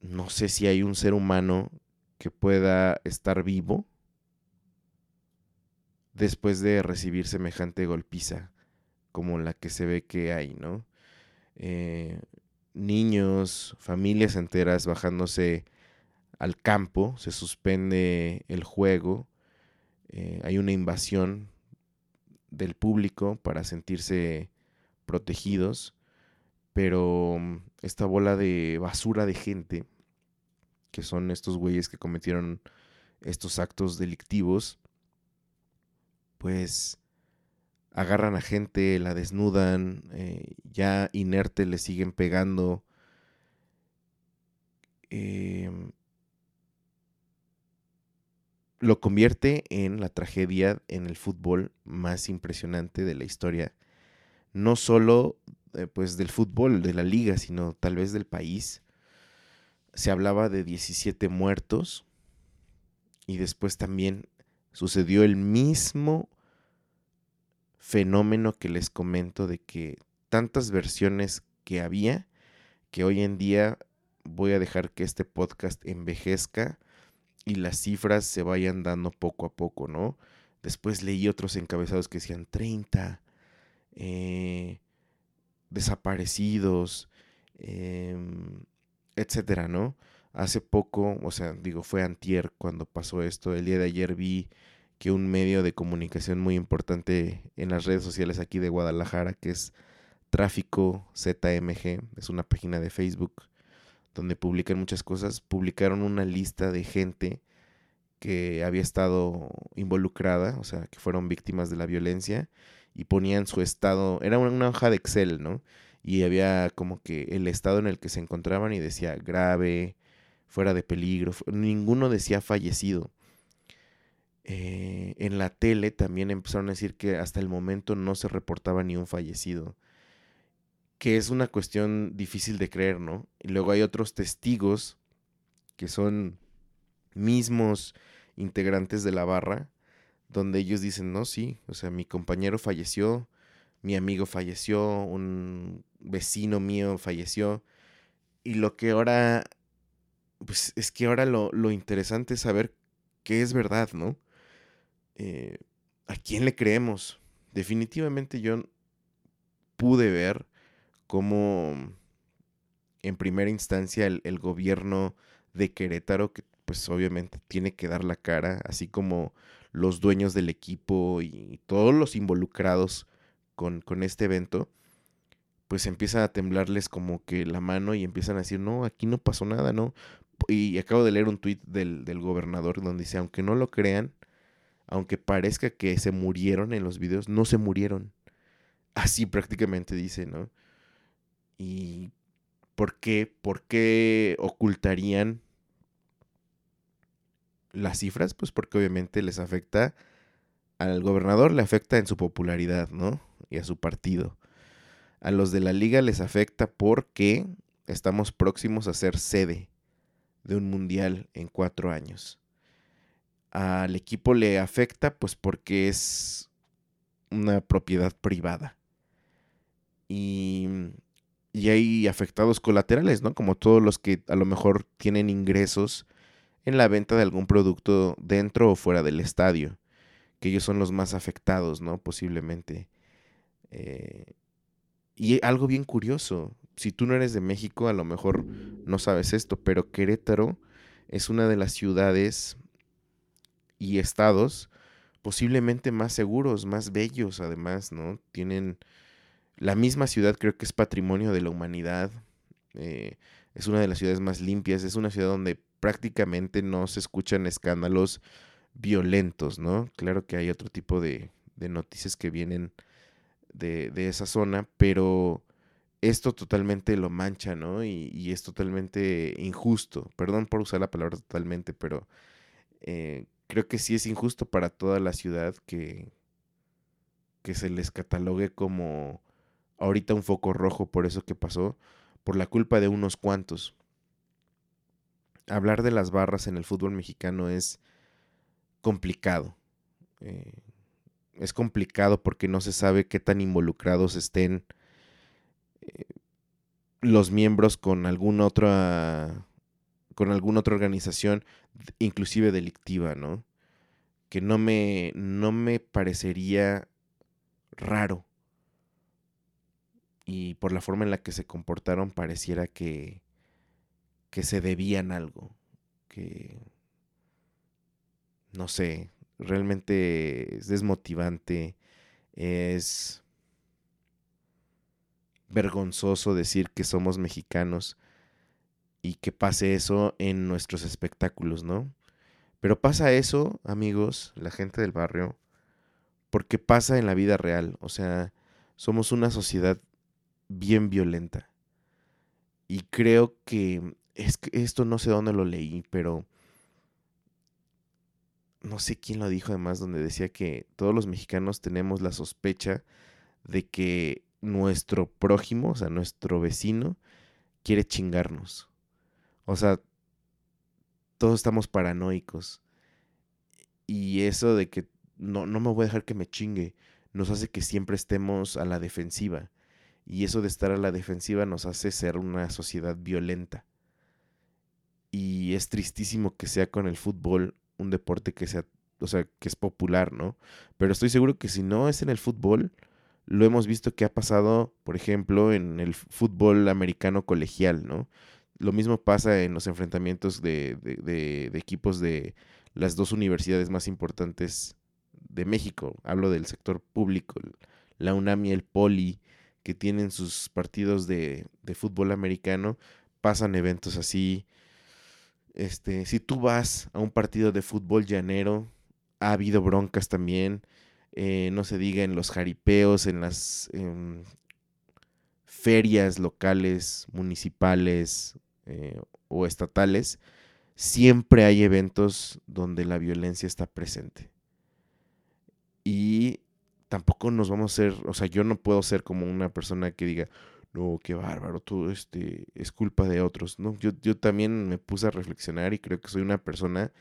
no 0.00 0.30
sé 0.30 0.48
si 0.48 0.68
hay 0.68 0.84
un 0.84 0.94
ser 0.94 1.14
humano 1.14 1.72
que 2.18 2.30
pueda 2.30 3.00
estar 3.02 3.42
vivo 3.42 3.84
después 6.12 6.60
de 6.60 6.80
recibir 6.82 7.26
semejante 7.26 7.86
golpiza 7.86 8.52
como 9.10 9.40
la 9.40 9.52
que 9.52 9.68
se 9.68 9.84
ve 9.84 10.04
que 10.04 10.32
hay, 10.32 10.54
¿no? 10.54 10.84
Eh, 11.56 12.20
niños, 12.74 13.76
familias 13.78 14.36
enteras 14.36 14.86
bajándose 14.86 15.64
al 16.38 16.56
campo, 16.56 17.14
se 17.18 17.30
suspende 17.30 18.44
el 18.48 18.64
juego, 18.64 19.28
eh, 20.08 20.40
hay 20.44 20.58
una 20.58 20.72
invasión 20.72 21.48
del 22.50 22.74
público 22.74 23.36
para 23.36 23.64
sentirse 23.64 24.50
protegidos, 25.06 25.94
pero 26.72 27.36
mm, 27.38 27.56
esta 27.82 28.06
bola 28.06 28.36
de 28.36 28.78
basura 28.80 29.26
de 29.26 29.34
gente, 29.34 29.84
que 30.90 31.02
son 31.02 31.30
estos 31.30 31.56
güeyes 31.56 31.88
que 31.88 31.98
cometieron 31.98 32.60
estos 33.20 33.58
actos 33.58 33.98
delictivos, 33.98 34.78
pues 36.38 36.98
agarran 37.94 38.36
a 38.36 38.42
gente, 38.42 38.98
la 38.98 39.14
desnudan, 39.14 40.02
eh, 40.12 40.54
ya 40.64 41.08
inerte 41.12 41.64
le 41.64 41.78
siguen 41.78 42.12
pegando. 42.12 42.84
Eh, 45.10 45.70
lo 48.80 49.00
convierte 49.00 49.64
en 49.70 50.00
la 50.00 50.10
tragedia 50.10 50.82
en 50.88 51.06
el 51.06 51.16
fútbol 51.16 51.72
más 51.84 52.28
impresionante 52.28 53.04
de 53.04 53.14
la 53.14 53.24
historia 53.24 53.72
no 54.54 54.76
solo 54.76 55.36
eh, 55.74 55.86
pues 55.86 56.16
del 56.16 56.30
fútbol, 56.30 56.80
de 56.80 56.94
la 56.94 57.02
liga, 57.02 57.36
sino 57.36 57.74
tal 57.74 57.96
vez 57.96 58.12
del 58.12 58.24
país. 58.24 58.82
Se 59.92 60.10
hablaba 60.10 60.48
de 60.48 60.64
17 60.64 61.28
muertos 61.28 62.06
y 63.26 63.36
después 63.36 63.76
también 63.76 64.28
sucedió 64.72 65.22
el 65.24 65.36
mismo 65.36 66.30
fenómeno 67.84 68.54
que 68.54 68.70
les 68.70 68.88
comento 68.88 69.46
de 69.46 69.58
que 69.58 69.98
tantas 70.30 70.70
versiones 70.70 71.42
que 71.64 71.82
había 71.82 72.26
que 72.90 73.04
hoy 73.04 73.20
en 73.20 73.36
día 73.36 73.76
voy 74.24 74.52
a 74.52 74.58
dejar 74.58 74.90
que 74.90 75.04
este 75.04 75.26
podcast 75.26 75.84
envejezca 75.84 76.78
y 77.44 77.56
las 77.56 77.76
cifras 77.76 78.24
se 78.24 78.42
vayan 78.42 78.84
dando 78.84 79.10
poco 79.10 79.44
a 79.44 79.52
poco, 79.52 79.86
¿no? 79.86 80.16
Después 80.62 81.02
leí 81.02 81.28
otros 81.28 81.56
encabezados 81.56 82.08
que 82.08 82.16
decían 82.16 82.46
30, 82.50 83.20
eh, 83.96 84.80
desaparecidos, 85.68 87.10
eh, 87.58 88.16
etcétera, 89.14 89.68
¿no? 89.68 89.94
Hace 90.32 90.62
poco, 90.62 91.18
o 91.22 91.30
sea, 91.30 91.52
digo, 91.52 91.82
fue 91.82 92.02
antier 92.02 92.50
cuando 92.56 92.86
pasó 92.86 93.22
esto. 93.22 93.54
El 93.54 93.66
día 93.66 93.78
de 93.78 93.84
ayer 93.84 94.14
vi 94.14 94.48
que 94.98 95.10
un 95.10 95.28
medio 95.28 95.62
de 95.62 95.74
comunicación 95.74 96.40
muy 96.40 96.54
importante 96.54 97.42
en 97.56 97.70
las 97.70 97.84
redes 97.84 98.02
sociales 98.02 98.38
aquí 98.38 98.58
de 98.58 98.68
Guadalajara, 98.68 99.34
que 99.34 99.50
es 99.50 99.72
Tráfico 100.30 101.06
ZMG, 101.16 102.00
es 102.16 102.28
una 102.28 102.42
página 102.42 102.80
de 102.80 102.90
Facebook 102.90 103.44
donde 104.14 104.36
publican 104.36 104.78
muchas 104.78 105.02
cosas, 105.02 105.40
publicaron 105.40 106.02
una 106.02 106.24
lista 106.24 106.70
de 106.70 106.84
gente 106.84 107.40
que 108.20 108.64
había 108.64 108.80
estado 108.82 109.50
involucrada, 109.74 110.56
o 110.58 110.64
sea, 110.64 110.86
que 110.86 110.98
fueron 110.98 111.28
víctimas 111.28 111.68
de 111.70 111.76
la 111.76 111.86
violencia 111.86 112.48
y 112.94 113.04
ponían 113.04 113.46
su 113.46 113.60
estado, 113.60 114.20
era 114.22 114.38
una 114.38 114.68
hoja 114.68 114.88
de 114.90 114.96
Excel, 114.96 115.42
¿no? 115.42 115.62
Y 116.02 116.22
había 116.22 116.70
como 116.70 117.02
que 117.02 117.24
el 117.32 117.48
estado 117.48 117.78
en 117.78 117.86
el 117.86 117.98
que 117.98 118.08
se 118.08 118.20
encontraban 118.20 118.72
y 118.72 118.78
decía 118.78 119.16
grave, 119.16 119.96
fuera 120.46 120.74
de 120.74 120.82
peligro, 120.82 121.32
ninguno 121.46 122.08
decía 122.08 122.40
fallecido. 122.40 123.10
Eh, 124.44 125.14
en 125.18 125.38
la 125.38 125.50
tele 125.50 125.90
también 125.90 126.30
empezaron 126.30 126.68
a 126.68 126.72
decir 126.72 126.96
que 126.96 127.16
hasta 127.16 127.40
el 127.40 127.48
momento 127.48 127.96
no 127.96 128.14
se 128.14 128.28
reportaba 128.28 128.84
ni 128.84 128.96
un 128.96 129.06
fallecido, 129.06 129.76
que 130.98 131.16
es 131.16 131.30
una 131.30 131.48
cuestión 131.48 132.16
difícil 132.16 132.58
de 132.58 132.70
creer, 132.70 133.00
¿no? 133.00 133.26
Y 133.40 133.48
luego 133.48 133.72
hay 133.72 133.82
otros 133.82 134.14
testigos 134.14 134.98
que 135.76 135.88
son 135.88 136.38
mismos 137.14 137.94
integrantes 138.36 139.02
de 139.02 139.12
la 139.12 139.24
barra 139.24 139.68
donde 140.28 140.58
ellos 140.58 140.80
dicen, 140.80 141.12
no, 141.12 141.24
sí, 141.24 141.58
o 141.66 141.74
sea, 141.74 141.90
mi 141.90 142.04
compañero 142.04 142.58
falleció, 142.58 143.28
mi 143.82 143.96
amigo 143.96 144.26
falleció, 144.26 145.02
un 145.04 145.84
vecino 146.00 146.60
mío 146.60 146.98
falleció. 146.98 147.62
Y 148.42 148.54
lo 148.54 148.76
que 148.76 148.90
ahora, 148.90 149.44
pues 150.44 150.72
es 150.76 150.92
que 150.92 151.06
ahora 151.06 151.24
lo, 151.26 151.50
lo 151.52 151.70
interesante 151.70 152.34
es 152.34 152.40
saber 152.40 152.74
qué 153.22 153.42
es 153.42 153.52
verdad, 153.52 153.90
¿no? 153.92 154.16
Eh, 155.16 155.58
¿A 156.06 156.16
quién 156.16 156.44
le 156.44 156.54
creemos? 156.54 157.20
Definitivamente 157.52 158.40
yo 158.40 158.64
pude 159.76 160.10
ver 160.10 160.46
cómo 161.06 161.92
en 163.02 163.16
primera 163.16 163.50
instancia 163.50 164.06
el, 164.06 164.38
gobierno 164.38 165.14
de 165.52 165.72
Querétaro, 165.72 166.32
que 166.32 166.42
pues 166.64 166.88
obviamente 166.88 167.38
tiene 167.48 167.74
que 167.74 167.88
dar 167.88 168.02
la 168.02 168.16
cara, 168.16 168.60
así 168.64 168.88
como 168.88 169.34
los 169.72 170.00
dueños 170.00 170.34
del 170.34 170.48
equipo 170.48 171.20
y 171.20 171.60
todos 171.66 171.94
los 171.94 172.16
involucrados 172.16 173.06
con, 173.54 173.82
este 174.02 174.24
evento, 174.24 174.68
pues 175.68 175.86
empieza 175.86 176.24
a 176.24 176.32
temblarles 176.32 176.88
como 176.88 177.24
que 177.24 177.44
la 177.46 177.60
mano 177.60 177.94
y 177.94 178.04
empiezan 178.04 178.36
a 178.36 178.40
decir, 178.40 178.60
no, 178.60 178.84
aquí 178.84 179.06
no 179.06 179.18
pasó 179.18 179.44
nada, 179.44 179.72
¿no? 179.72 179.94
Y 180.48 180.78
acabo 180.78 181.04
de 181.04 181.12
leer 181.12 181.28
un 181.28 181.38
tuit 181.38 181.62
del 181.64 182.20
gobernador 182.20 182.82
donde 182.82 183.04
dice, 183.04 183.18
aunque 183.18 183.42
no 183.42 183.54
lo 183.54 183.70
crean, 183.70 184.12
aunque 184.86 185.18
parezca 185.18 185.70
que 185.70 185.98
se 185.98 186.12
murieron 186.12 186.72
en 186.72 186.84
los 186.84 186.98
videos, 186.98 187.28
no 187.28 187.44
se 187.44 187.58
murieron. 187.58 188.12
Así 188.94 189.26
prácticamente 189.26 189.94
dice, 189.94 190.26
¿no? 190.26 190.50
¿Y 191.58 192.12
por 192.74 192.96
qué? 192.96 193.32
¿Por 193.40 193.62
qué 193.62 194.36
ocultarían 194.38 195.40
las 197.74 197.98
cifras, 197.98 198.34
pues 198.34 198.52
porque 198.52 198.78
obviamente 198.78 199.22
les 199.22 199.38
afecta 199.38 199.94
al 200.78 201.02
gobernador, 201.02 201.52
le 201.52 201.62
afecta 201.62 201.98
en 201.98 202.06
su 202.06 202.16
popularidad, 202.16 202.90
¿no? 202.90 203.20
Y 203.50 203.58
a 203.58 203.64
su 203.64 203.76
partido. 203.76 204.36
A 205.20 205.30
los 205.30 205.52
de 205.52 205.60
la 205.60 205.72
liga 205.72 206.02
les 206.02 206.20
afecta 206.20 206.66
porque 206.66 207.46
estamos 207.86 208.32
próximos 208.32 208.88
a 208.88 208.94
ser 208.94 209.18
sede 209.18 209.68
de 210.44 210.56
un 210.56 210.70
mundial 210.70 211.28
en 211.34 211.48
cuatro 211.48 211.90
años. 211.90 212.38
Al 213.54 213.96
equipo 213.96 214.34
le 214.34 214.58
afecta 214.58 215.14
pues 215.14 215.34
porque 215.36 215.88
es 215.88 216.50
una 217.30 217.62
propiedad 217.62 218.12
privada. 218.20 218.76
Y, 220.08 220.68
y 221.52 221.70
hay 221.70 222.06
afectados 222.06 222.60
colaterales, 222.60 223.22
¿no? 223.22 223.34
Como 223.34 223.54
todos 223.54 223.82
los 223.82 223.98
que 223.98 224.22
a 224.28 224.36
lo 224.36 224.44
mejor 224.44 224.84
tienen 224.98 225.30
ingresos 225.30 226.06
en 226.64 226.76
la 226.76 226.88
venta 226.88 227.16
de 227.16 227.22
algún 227.22 227.46
producto 227.46 228.16
dentro 228.20 228.70
o 228.70 228.76
fuera 228.76 229.02
del 229.02 229.20
estadio, 229.20 229.78
que 230.40 230.48
ellos 230.48 230.64
son 230.64 230.78
los 230.78 230.92
más 230.92 231.14
afectados, 231.14 231.80
¿no? 231.80 231.98
Posiblemente. 231.98 232.88
Eh, 233.70 234.34
y 235.16 235.44
algo 235.44 235.66
bien 235.66 235.84
curioso, 235.84 236.56
si 236.76 236.90
tú 236.90 237.06
no 237.06 237.14
eres 237.14 237.32
de 237.32 237.40
México, 237.40 237.88
a 237.88 237.92
lo 237.92 238.04
mejor 238.04 238.44
no 238.44 238.98
sabes 238.98 239.32
esto, 239.32 239.56
pero 239.56 239.90
Querétaro 239.90 240.58
es 241.08 241.28
una 241.28 241.46
de 241.48 241.56
las 241.56 241.72
ciudades 241.72 242.56
y 243.78 243.98
estados 243.98 244.70
posiblemente 245.24 245.90
más 245.90 246.12
seguros, 246.12 246.66
más 246.66 246.92
bellos 246.92 247.40
además, 247.40 247.92
¿no? 247.92 248.20
Tienen 248.30 248.76
la 249.56 249.74
misma 249.74 250.06
ciudad, 250.06 250.36
creo 250.36 250.56
que 250.58 250.66
es 250.66 250.74
patrimonio 250.74 251.32
de 251.32 251.40
la 251.40 251.48
humanidad, 251.48 252.10
eh, 252.74 253.16
es 253.54 253.66
una 253.66 253.80
de 253.80 253.88
las 253.88 253.96
ciudades 253.96 254.20
más 254.20 254.42
limpias, 254.42 254.84
es 254.84 254.96
una 254.96 255.10
ciudad 255.10 255.28
donde 255.28 255.58
prácticamente 255.80 256.62
no 256.62 256.86
se 256.86 257.00
escuchan 257.00 257.46
escándalos 257.46 258.20
violentos, 258.74 259.58
¿no? 259.58 259.88
Claro 259.96 260.26
que 260.26 260.36
hay 260.36 260.50
otro 260.50 260.68
tipo 260.68 261.00
de, 261.00 261.30
de 261.56 261.68
noticias 261.70 262.16
que 262.16 262.28
vienen 262.28 262.72
de, 263.54 263.92
esa 264.08 264.26
zona, 264.26 264.68
pero 264.76 265.42
esto 266.02 266.34
totalmente 266.34 266.98
lo 266.98 267.08
mancha, 267.08 267.54
¿no? 267.54 267.82
Y, 267.82 268.10
y, 268.12 268.32
es 268.32 268.42
totalmente 268.42 269.34
injusto. 269.38 270.10
Perdón 270.16 270.44
por 270.46 270.60
usar 270.60 270.80
la 270.80 270.90
palabra 270.90 271.16
totalmente, 271.16 271.72
pero 271.72 272.06
eh, 272.82 273.24
creo 273.46 273.68
que 273.68 273.78
sí 273.78 273.94
es 273.94 274.06
injusto 274.06 274.46
para 274.46 274.70
toda 274.70 275.00
la 275.00 275.12
ciudad 275.12 275.54
que, 275.66 276.12
que 277.42 277.54
se 277.54 277.70
les 277.70 277.90
catalogue 277.90 278.50
como 278.50 279.20
ahorita 279.78 280.14
un 280.14 280.22
foco 280.22 280.52
rojo 280.52 280.86
por 280.86 281.06
eso 281.06 281.22
que 281.22 281.34
pasó, 281.34 281.76
por 282.22 282.36
la 282.36 282.46
culpa 282.46 282.80
de 282.80 282.88
unos 282.88 283.16
cuantos. 283.16 283.74
Hablar 285.46 285.82
de 285.82 285.90
las 285.90 286.10
barras 286.10 286.46
en 286.46 286.56
el 286.56 286.64
fútbol 286.64 286.92
mexicano 286.92 287.48
es 287.48 287.80
complicado. 288.80 289.56
Eh, 290.20 290.52
es 291.34 291.52
complicado 291.52 292.22
porque 292.22 292.48
no 292.48 292.60
se 292.60 292.72
sabe 292.72 293.06
qué 293.06 293.20
tan 293.20 293.40
involucrados 293.40 294.16
estén 294.16 294.64
eh, 295.82 296.04
los 297.00 297.30
miembros 297.30 297.76
con 297.76 298.06
alguna 298.06 298.46
otra 298.46 299.46
con 300.14 300.30
alguna 300.30 300.60
otra 300.60 300.74
organización, 300.74 301.44
inclusive 301.98 302.52
delictiva, 302.52 303.14
¿no? 303.14 303.44
Que 304.28 304.40
no 304.40 304.58
me, 304.58 305.12
no 305.14 305.52
me 305.52 305.80
parecería 305.80 306.88
raro. 307.72 308.24
Y 310.26 310.54
por 310.54 310.72
la 310.72 310.80
forma 310.80 311.04
en 311.04 311.10
la 311.10 311.18
que 311.18 311.32
se 311.32 311.46
comportaron 311.46 312.10
pareciera 312.10 312.66
que, 312.66 313.20
que 314.30 314.42
se 314.42 314.60
debían 314.60 315.12
algo, 315.12 315.54
que 316.08 316.58
no 318.52 318.68
sé, 318.68 319.10
realmente 319.38 320.56
es 320.56 320.68
desmotivante, 320.68 321.76
es 322.32 323.22
vergonzoso 325.48 326.34
decir 326.34 326.70
que 326.70 326.84
somos 326.84 327.18
mexicanos 327.18 327.96
y 329.04 329.16
que 329.16 329.32
pase 329.32 329.74
eso 329.74 330.14
en 330.18 330.48
nuestros 330.48 330.82
espectáculos, 330.82 331.62
¿no? 331.62 331.92
Pero 332.60 332.80
pasa 332.80 333.12
eso, 333.12 333.60
amigos, 333.62 334.32
la 334.34 334.50
gente 334.50 334.80
del 334.80 334.92
barrio, 334.92 335.36
porque 336.30 336.58
pasa 336.58 336.96
en 336.96 337.04
la 337.04 337.12
vida 337.12 337.36
real, 337.36 337.76
o 337.80 337.90
sea, 337.90 338.32
somos 338.76 339.12
una 339.12 339.30
sociedad 339.30 339.78
bien 340.48 340.88
violenta. 340.88 341.50
Y 342.66 342.80
creo 342.84 343.36
que 343.44 343.94
es 344.14 344.38
que 344.38 344.48
esto 344.58 344.86
no 344.86 344.98
sé 344.98 345.10
dónde 345.10 345.34
lo 345.34 345.44
leí, 345.44 345.84
pero 345.90 346.24
no 348.62 348.78
sé 348.78 348.96
quién 348.96 349.18
lo 349.18 349.28
dijo 349.28 349.52
además, 349.52 349.80
donde 349.80 350.02
decía 350.02 350.30
que 350.30 350.66
todos 350.76 350.94
los 350.94 351.06
mexicanos 351.06 351.60
tenemos 351.60 352.00
la 352.00 352.12
sospecha 352.12 352.84
de 353.46 353.66
que 353.66 354.22
nuestro 354.40 355.10
prójimo, 355.10 355.72
o 355.72 355.74
sea, 355.74 355.90
nuestro 355.90 356.40
vecino, 356.40 356.96
quiere 357.62 357.84
chingarnos. 357.84 358.70
O 359.44 359.56
sea, 359.56 359.80
todos 361.18 361.34
estamos 361.36 361.68
paranoicos. 361.68 362.62
Y 363.86 364.22
eso 364.22 364.56
de 364.56 364.68
que 364.68 364.88
no, 365.16 365.46
no 365.46 365.60
me 365.60 365.72
voy 365.72 365.84
a 365.84 365.86
dejar 365.86 366.04
que 366.04 366.14
me 366.14 366.26
chingue, 366.26 366.74
nos 367.12 367.30
hace 367.30 367.48
que 367.48 367.62
siempre 367.62 367.96
estemos 367.96 368.56
a 368.56 368.64
la 368.64 368.78
defensiva. 368.78 369.50
Y 370.06 370.24
eso 370.24 370.42
de 370.42 370.48
estar 370.48 370.70
a 370.70 370.76
la 370.76 370.92
defensiva 370.92 371.46
nos 371.46 371.66
hace 371.66 371.90
ser 371.90 372.18
una 372.18 372.50
sociedad 372.50 372.96
violenta. 372.98 373.64
Y 375.10 375.54
es 375.54 375.68
tristísimo 375.68 376.36
que 376.36 376.46
sea 376.46 376.70
con 376.70 376.86
el 376.86 376.96
fútbol 376.96 377.54
un 377.78 377.90
deporte 377.90 378.34
que 378.34 378.46
sea, 378.46 378.66
o 378.98 379.06
sea, 379.06 379.26
que 379.38 379.48
es 379.48 379.56
popular, 379.56 380.12
¿no? 380.12 380.36
Pero 380.76 380.92
estoy 380.92 381.08
seguro 381.08 381.38
que 381.38 381.48
si 381.48 381.62
no 381.62 381.88
es 381.88 382.02
en 382.02 382.08
el 382.08 382.18
fútbol, 382.18 382.72
lo 383.26 383.44
hemos 383.44 383.66
visto 383.66 383.94
que 383.94 384.04
ha 384.04 384.12
pasado, 384.12 384.74
por 384.82 384.96
ejemplo, 384.96 385.52
en 385.52 385.80
el 385.80 385.94
fútbol 385.94 386.68
americano 386.68 387.24
colegial, 387.24 387.86
¿no? 387.86 388.08
Lo 388.58 388.72
mismo 388.72 388.98
pasa 388.98 389.42
en 389.42 389.54
los 389.54 389.66
enfrentamientos 389.66 390.40
de, 390.40 390.76
de, 390.76 391.50
equipos 391.54 392.00
de 392.00 392.34
las 392.74 392.96
dos 392.96 393.12
universidades 393.12 393.70
más 393.70 393.88
importantes 393.88 394.76
de 395.28 395.44
México. 395.44 395.96
Hablo 396.04 396.30
del 396.30 396.46
sector 396.46 396.80
público, 396.80 397.40
la 397.98 398.14
UNAM 398.14 398.44
y 398.44 398.52
el 398.52 398.62
Poli, 398.62 399.20
que 399.62 399.74
tienen 399.74 400.10
sus 400.10 400.48
partidos 400.48 401.06
de, 401.06 401.46
de 401.62 401.74
fútbol 401.74 402.12
americano, 402.12 402.78
pasan 403.20 403.54
eventos 403.54 403.96
así. 403.96 404.46
Este, 405.54 406.04
si 406.04 406.20
tú 406.20 406.40
vas 406.40 406.90
a 406.92 406.98
un 406.98 407.10
partido 407.10 407.52
de 407.52 407.62
fútbol 407.62 408.06
llanero, 408.06 408.68
ha 409.20 409.32
habido 409.32 409.62
broncas 409.62 410.08
también. 410.08 410.62
Eh, 411.12 411.50
no 411.52 411.64
se 411.64 411.78
diga 411.78 412.02
en 412.02 412.16
los 412.16 412.30
jaripeos, 412.30 413.06
en 413.06 413.20
las 413.20 413.70
ferias 415.44 416.18
locales, 416.18 417.06
municipales, 417.12 418.36
eh, 418.66 419.00
o 419.28 419.46
estatales, 419.46 420.18
siempre 420.74 421.44
hay 421.44 421.62
eventos 421.62 422.40
donde 422.46 422.84
la 422.84 422.98
violencia 422.98 423.46
está 423.46 423.66
presente. 423.66 424.30
Y 425.84 426.40
tampoco 426.88 427.30
nos 427.30 427.50
vamos 427.50 427.72
a 427.72 427.76
ser, 427.76 427.94
o 428.06 428.14
sea, 428.14 428.26
yo 428.26 428.44
no 428.44 428.56
puedo 428.56 428.82
ser 428.82 429.02
como 429.02 429.26
una 429.26 429.48
persona 429.50 429.90
que 429.92 430.06
diga, 430.06 430.28
no, 430.72 430.98
qué 431.02 431.14
bárbaro, 431.14 431.60
todo 431.60 431.90
este 431.90 432.46
es 432.54 432.72
culpa 432.72 433.08
de 433.08 433.20
otros. 433.20 433.58
No, 433.58 433.74
yo, 433.78 433.92
yo 434.02 434.16
también 434.16 434.68
me 434.68 434.78
puse 434.78 435.06
a 435.06 435.10
reflexionar 435.10 435.72
y 435.74 435.78
creo 435.78 436.00
que 436.00 436.08
soy 436.08 436.22
una 436.22 436.38
persona 436.38 436.92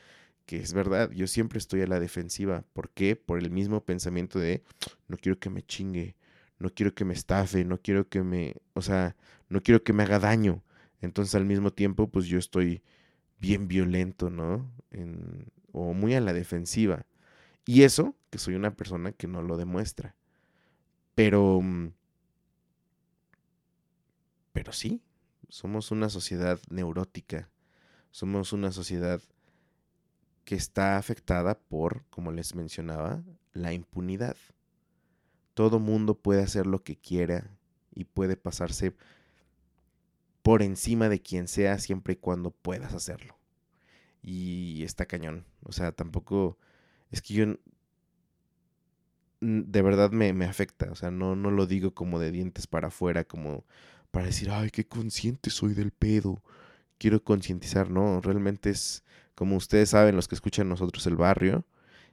que 0.45 0.57
es 0.57 0.73
verdad, 0.73 1.09
yo 1.11 1.27
siempre 1.27 1.57
estoy 1.57 1.81
a 1.81 1.87
la 1.87 1.99
defensiva. 1.99 2.65
¿Por 2.73 2.89
qué? 2.89 3.15
Por 3.15 3.39
el 3.39 3.49
mismo 3.49 3.83
pensamiento 3.83 4.39
de 4.39 4.63
no 5.07 5.17
quiero 5.17 5.39
que 5.39 5.49
me 5.49 5.63
chingue, 5.63 6.15
no 6.59 6.69
quiero 6.69 6.93
que 6.93 7.05
me 7.05 7.13
estafe, 7.13 7.65
no 7.65 7.79
quiero 7.79 8.07
que 8.09 8.23
me, 8.23 8.55
o 8.73 8.81
sea, 8.81 9.15
no 9.49 9.61
quiero 9.61 9.83
que 9.83 9.93
me 9.93 10.03
haga 10.03 10.19
daño. 10.19 10.63
Entonces 11.03 11.35
al 11.35 11.43
mismo 11.43 11.73
tiempo, 11.73 12.07
pues 12.07 12.27
yo 12.27 12.39
estoy 12.39 12.81
bien 13.37 13.67
violento, 13.67 14.29
¿no? 14.29 14.71
o 15.73 15.93
muy 15.93 16.13
a 16.13 16.21
la 16.21 16.31
defensiva. 16.31 17.05
Y 17.65 17.83
eso, 17.83 18.15
que 18.29 18.37
soy 18.37 18.55
una 18.55 18.77
persona 18.77 19.11
que 19.11 19.27
no 19.27 19.41
lo 19.41 19.57
demuestra. 19.57 20.15
Pero, 21.13 21.59
mm, 21.61 21.91
pero 24.53 24.71
sí, 24.71 25.01
somos 25.49 25.91
una 25.91 26.07
sociedad 26.07 26.57
neurótica. 26.69 27.49
Somos 28.11 28.53
una 28.53 28.71
sociedad 28.71 29.21
que 30.45 30.55
está 30.55 30.97
afectada 30.97 31.59
por, 31.59 32.05
como 32.11 32.31
les 32.31 32.55
mencionaba, 32.55 33.23
la 33.51 33.73
impunidad. 33.73 34.37
Todo 35.53 35.79
mundo 35.79 36.15
puede 36.17 36.43
hacer 36.43 36.65
lo 36.65 36.81
que 36.81 36.95
quiera 36.95 37.49
y 37.93 38.05
puede 38.05 38.37
pasarse 38.37 38.95
por 40.43 40.61
encima 40.61 41.09
de 41.09 41.21
quien 41.21 41.47
sea 41.47 41.79
siempre 41.79 42.13
y 42.13 42.17
cuando 42.17 42.51
puedas 42.51 42.93
hacerlo. 42.93 43.37
Y 44.21 44.83
está 44.83 45.05
cañón. 45.05 45.45
O 45.63 45.71
sea, 45.71 45.91
tampoco 45.93 46.57
es 47.11 47.21
que 47.21 47.33
yo 47.33 47.45
de 49.41 49.81
verdad 49.81 50.11
me, 50.11 50.33
me, 50.33 50.45
afecta. 50.45 50.91
O 50.91 50.95
sea, 50.95 51.11
no, 51.11 51.35
no 51.35 51.51
lo 51.51 51.65
digo 51.65 51.93
como 51.93 52.19
de 52.19 52.31
dientes 52.31 52.67
para 52.67 52.89
afuera, 52.89 53.23
como 53.23 53.65
para 54.11 54.27
decir, 54.27 54.49
ay, 54.51 54.69
qué 54.69 54.85
consciente 54.85 55.49
soy 55.49 55.73
del 55.73 55.91
pedo. 55.91 56.41
Quiero 56.97 57.23
concientizar, 57.23 57.89
no, 57.89 58.21
realmente 58.21 58.69
es, 58.69 59.03
como 59.35 59.57
ustedes 59.57 59.89
saben, 59.89 60.15
los 60.15 60.27
que 60.27 60.35
escuchan 60.35 60.69
nosotros 60.69 61.05
el 61.07 61.17
barrio, 61.17 61.65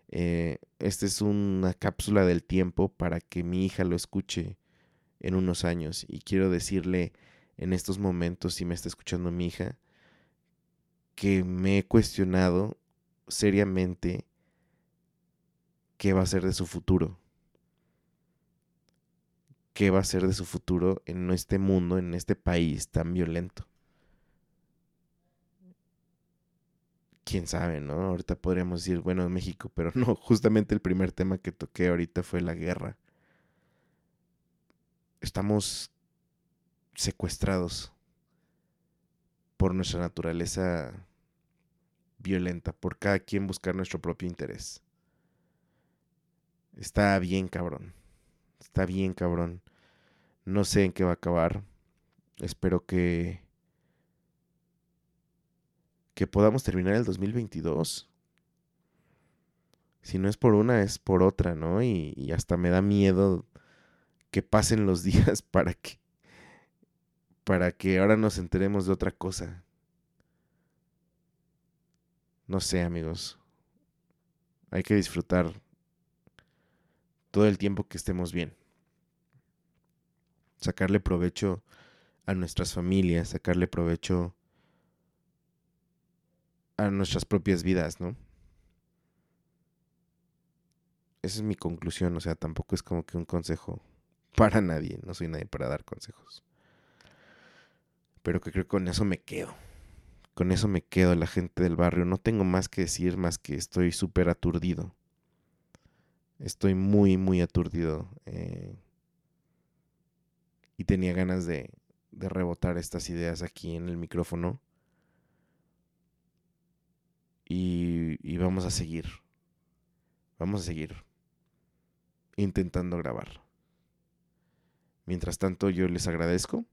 eh, 0.09 0.59
esta 0.81 1.07
es 1.07 1.21
una 1.23 1.75
cápsula 1.75 2.25
del 2.27 2.43
tiempo 2.43 2.89
para 2.89 3.21
que 3.21 3.45
mi 3.45 3.65
hija 3.67 3.85
lo 3.85 3.95
escuche 3.95 4.57
en 5.21 5.35
unos 5.35 5.65
años. 5.65 6.05
Y 6.09 6.21
quiero 6.21 6.51
decirle 6.51 7.13
en 7.61 7.75
estos 7.75 7.99
momentos, 7.99 8.55
si 8.55 8.65
me 8.65 8.75
está 8.75 8.89
escuchando 8.89 9.31
mi 9.31 9.47
hija, 9.47 9.77
que 11.15 11.45
me 11.45 11.77
he 11.77 11.85
cuestionado 11.85 12.79
seriamente 13.29 14.25
qué 15.99 16.15
va 16.15 16.23
a 16.23 16.27
ser 16.27 16.43
de 16.43 16.55
su 16.55 16.67
futuro. 16.67 17.19
¿Qué 19.75 19.91
va 19.91 19.99
a 19.99 20.05
ser 20.05 20.27
de 20.27 20.33
su 20.33 20.47
futuro 20.47 21.03
en 21.05 21.31
este 21.31 21.59
mundo, 21.59 21.99
en 21.99 22.15
este 22.15 22.35
país 22.35 22.89
tan 22.89 23.13
violento? 23.13 23.67
Quién 27.25 27.47
sabe, 27.47 27.83
¿no? 27.83 27.93
Ahorita 28.07 28.37
podríamos 28.37 28.81
decir, 28.81 29.01
bueno, 29.01 29.29
México, 29.29 29.71
pero 29.75 29.93
no, 29.95 30.15
justamente 30.15 30.75
el 30.75 30.81
primer 30.81 31.13
tema 31.13 31.37
que 31.37 31.53
toqué 31.53 31.89
ahorita 31.89 32.23
fue 32.23 32.41
la 32.41 32.55
guerra. 32.55 32.97
Estamos 35.21 35.91
secuestrados 36.95 37.93
por 39.57 39.75
nuestra 39.75 40.01
naturaleza 40.01 41.07
violenta, 42.19 42.73
por 42.73 42.99
cada 42.99 43.19
quien 43.19 43.47
buscar 43.47 43.75
nuestro 43.75 44.01
propio 44.01 44.29
interés. 44.29 44.83
Está 46.77 47.19
bien 47.19 47.49
cabrón, 47.49 47.93
está 48.61 48.87
bien 48.87 49.13
cabrón. 49.15 49.63
No 50.45 50.65
sé 50.65 50.85
en 50.85 50.93
qué 50.93 51.05
va 51.05 51.11
a 51.11 51.15
acabar. 51.15 51.63
Espero 52.39 52.87
que 52.87 53.43
que 56.15 56.27
podamos 56.27 56.63
terminar 56.65 56.95
el 56.97 57.05
2022 57.05 58.11
Si 60.03 60.19
no 60.19 60.29
es 60.29 60.37
por 60.37 60.55
una, 60.55 60.83
es 60.83 60.99
por 60.99 61.23
otra, 61.23 61.55
¿no? 61.55 61.83
Y, 61.83 62.13
y 62.17 62.33
hasta 62.33 62.57
me 62.59 62.69
da 62.71 62.83
miedo 62.83 63.47
que 64.31 64.43
pasen 64.43 64.87
los 64.87 65.03
días 65.05 65.43
para 65.43 65.75
que 65.75 65.99
para 67.51 67.73
que 67.73 67.99
ahora 67.99 68.17
nos 68.17 68.39
enteremos 68.39 68.87
de 68.87 68.93
otra 68.93 69.11
cosa. 69.11 69.65
No 72.47 72.61
sé, 72.61 72.81
amigos. 72.81 73.41
Hay 74.71 74.85
que 74.85 74.95
disfrutar 74.95 75.61
todo 77.33 77.49
el 77.49 77.59
tiempo 77.59 77.89
que 77.89 77.97
estemos 77.97 78.33
bien. 78.33 78.55
Sacarle 80.59 81.01
provecho 81.01 81.61
a 82.25 82.35
nuestras 82.35 82.73
familias, 82.73 83.31
sacarle 83.31 83.67
provecho 83.67 84.33
a 86.77 86.89
nuestras 86.89 87.25
propias 87.25 87.65
vidas, 87.65 87.99
¿no? 87.99 88.15
Esa 91.23 91.39
es 91.39 91.43
mi 91.43 91.57
conclusión, 91.57 92.17
o 92.17 92.21
sea, 92.21 92.37
tampoco 92.37 92.77
es 92.77 92.85
como 92.85 93.05
que 93.05 93.17
un 93.17 93.25
consejo 93.25 93.83
para 94.37 94.61
nadie, 94.61 95.01
no 95.05 95.15
soy 95.15 95.27
nadie 95.27 95.47
para 95.47 95.67
dar 95.67 95.85
consejos. 95.85 96.45
Pero 98.23 98.41
que 98.41 98.53
creo 98.53 98.65
que 98.65 98.69
con 98.69 98.89
eso 98.89 99.05
me 99.05 99.19
quedo. 99.19 99.55
Con 100.35 100.53
eso 100.53 100.69
me 100.69 100.83
quedo, 100.83 101.15
la 101.15 101.27
gente 101.27 101.63
del 101.63 101.77
barrio. 101.77 102.05
No 102.05 102.19
tengo 102.19 102.45
más 102.45 102.69
que 102.69 102.83
decir, 102.83 103.17
más 103.17 103.39
que 103.39 103.55
estoy 103.55 103.93
súper 103.93 104.29
aturdido. 104.29 104.95
Estoy 106.39 106.75
muy, 106.75 107.17
muy 107.17 107.41
aturdido. 107.41 108.09
Eh, 108.27 108.75
y 110.77 110.85
tenía 110.85 111.13
ganas 111.13 111.47
de, 111.47 111.71
de 112.11 112.29
rebotar 112.29 112.79
estas 112.79 113.11
ideas 113.11 113.43
aquí 113.43 113.77
en 113.77 113.89
el 113.89 113.97
micrófono. 113.97 114.61
Y, 117.47 118.17
y, 118.23 118.37
vamos 118.37 118.65
a 118.65 118.71
seguir. 118.71 119.07
Vamos 120.39 120.63
a 120.63 120.65
seguir 120.65 121.05
intentando 122.37 122.97
grabar. 122.97 123.43
Mientras 125.05 125.39
tanto, 125.39 125.69
yo 125.69 125.89
les 125.89 126.07
agradezco 126.07 126.65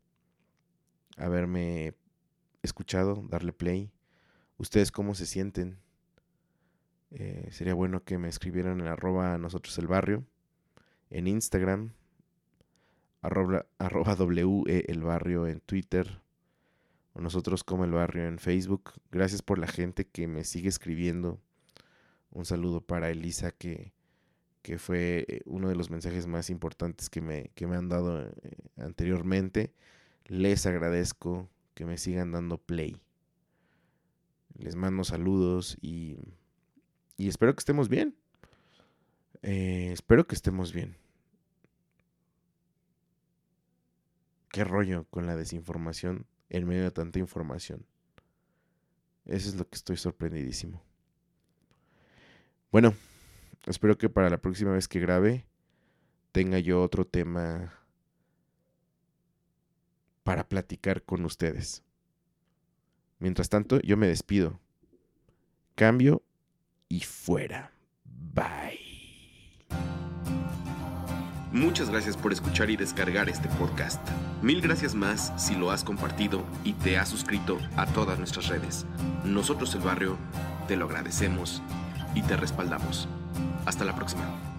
haberme 1.18 1.96
escuchado, 2.62 3.24
darle 3.30 3.54
play. 3.54 3.92
¿Ustedes 4.58 4.92
cómo 4.92 5.16
se 5.16 5.26
sienten? 5.26 5.80
Eh, 7.12 7.48
sería 7.52 7.74
bueno 7.74 8.04
que 8.04 8.18
me 8.18 8.28
escribieran 8.28 8.82
en 8.82 8.88
arroba 8.88 9.38
nosotros 9.38 9.78
el 9.78 9.88
barrio, 9.88 10.26
en 11.10 11.28
Instagram, 11.28 11.94
arroba, 13.22 13.66
arroba 13.78 14.18
e 14.68 14.86
el 14.88 15.02
barrio 15.02 15.48
en 15.48 15.60
Twitter, 15.62 16.22
o 17.14 17.22
nosotros 17.22 17.64
como 17.64 17.86
el 17.86 17.92
barrio 17.92 18.28
en 18.28 18.40
Facebook. 18.40 18.94
Gracias 19.12 19.42
por 19.42 19.58
la 19.58 19.68
gente 19.68 20.08
que 20.08 20.28
me 20.28 20.44
sigue 20.44 20.70
escribiendo. 20.70 21.40
Un 22.30 22.46
saludo 22.46 22.82
para 22.82 23.10
Elisa 23.10 23.52
que, 23.52 23.94
que 24.62 24.78
fue 24.78 25.26
eh, 25.28 25.42
uno 25.46 25.70
de 25.70 25.76
los 25.76 25.90
mensajes 25.90 26.28
más 26.28 26.50
importantes 26.50 27.10
que 27.10 27.22
me, 27.22 27.52
que 27.56 27.68
me 27.68 27.78
han 27.78 27.90
dado 27.90 28.22
eh, 28.22 28.32
anteriormente. 28.76 29.74
Les 30.28 30.66
agradezco 30.66 31.50
que 31.74 31.86
me 31.86 31.98
sigan 31.98 32.34
dando 32.34 32.58
play. 32.58 33.02
Les 34.56 34.76
mando 34.76 35.06
saludos 35.06 35.78
y, 35.82 36.18
y 37.16 37.30
espero 37.30 37.56
que 37.56 37.62
estemos 37.62 37.88
bien. 37.88 38.16
Eh, 39.42 39.92
espero 39.94 40.28
que 40.28 40.36
estemos 40.36 40.74
bien. 40.74 40.98
Qué 44.50 44.66
rollo 44.66 45.06
con 45.10 45.28
la 45.28 45.38
desinformación 45.38 46.26
en 46.50 46.68
medio 46.68 46.84
de 46.84 46.92
tanta 46.92 47.20
información. 47.20 47.86
Eso 49.26 49.48
es 49.48 49.56
lo 49.56 49.68
que 49.70 49.76
estoy 49.76 49.96
sorprendidísimo. 49.96 50.84
Bueno, 52.72 52.94
espero 53.66 53.98
que 53.98 54.10
para 54.10 54.30
la 54.30 54.40
próxima 54.40 54.74
vez 54.74 54.90
que 54.90 55.00
grabe 55.00 55.46
tenga 56.34 56.60
yo 56.60 56.82
otro 56.82 57.06
tema 57.06 57.77
para 60.28 60.50
platicar 60.50 61.04
con 61.04 61.24
ustedes. 61.24 61.84
Mientras 63.18 63.48
tanto, 63.48 63.80
yo 63.80 63.96
me 63.96 64.08
despido. 64.08 64.60
Cambio 65.74 66.22
y 66.90 67.00
fuera. 67.00 67.72
Bye. 68.34 69.58
Muchas 71.54 71.90
gracias 71.90 72.18
por 72.18 72.34
escuchar 72.34 72.70
y 72.70 72.76
descargar 72.76 73.30
este 73.30 73.48
podcast. 73.58 74.06
Mil 74.42 74.60
gracias 74.60 74.96
más 74.96 75.32
si 75.38 75.56
lo 75.56 75.72
has 75.72 75.86
compartido 75.86 76.44
y 76.66 76.74
te 76.74 76.98
has 76.98 77.08
suscrito 77.08 77.58
a 77.78 77.86
todas 77.86 78.20
nuestras 78.20 78.50
redes. 78.50 78.86
Nosotros 79.24 79.74
el 79.76 79.82
barrio 79.82 80.18
te 80.68 80.76
lo 80.76 80.88
agradecemos 80.88 81.62
y 82.16 82.22
te 82.22 82.36
respaldamos. 82.36 83.08
Hasta 83.66 83.86
la 83.86 83.96
próxima. 83.96 84.57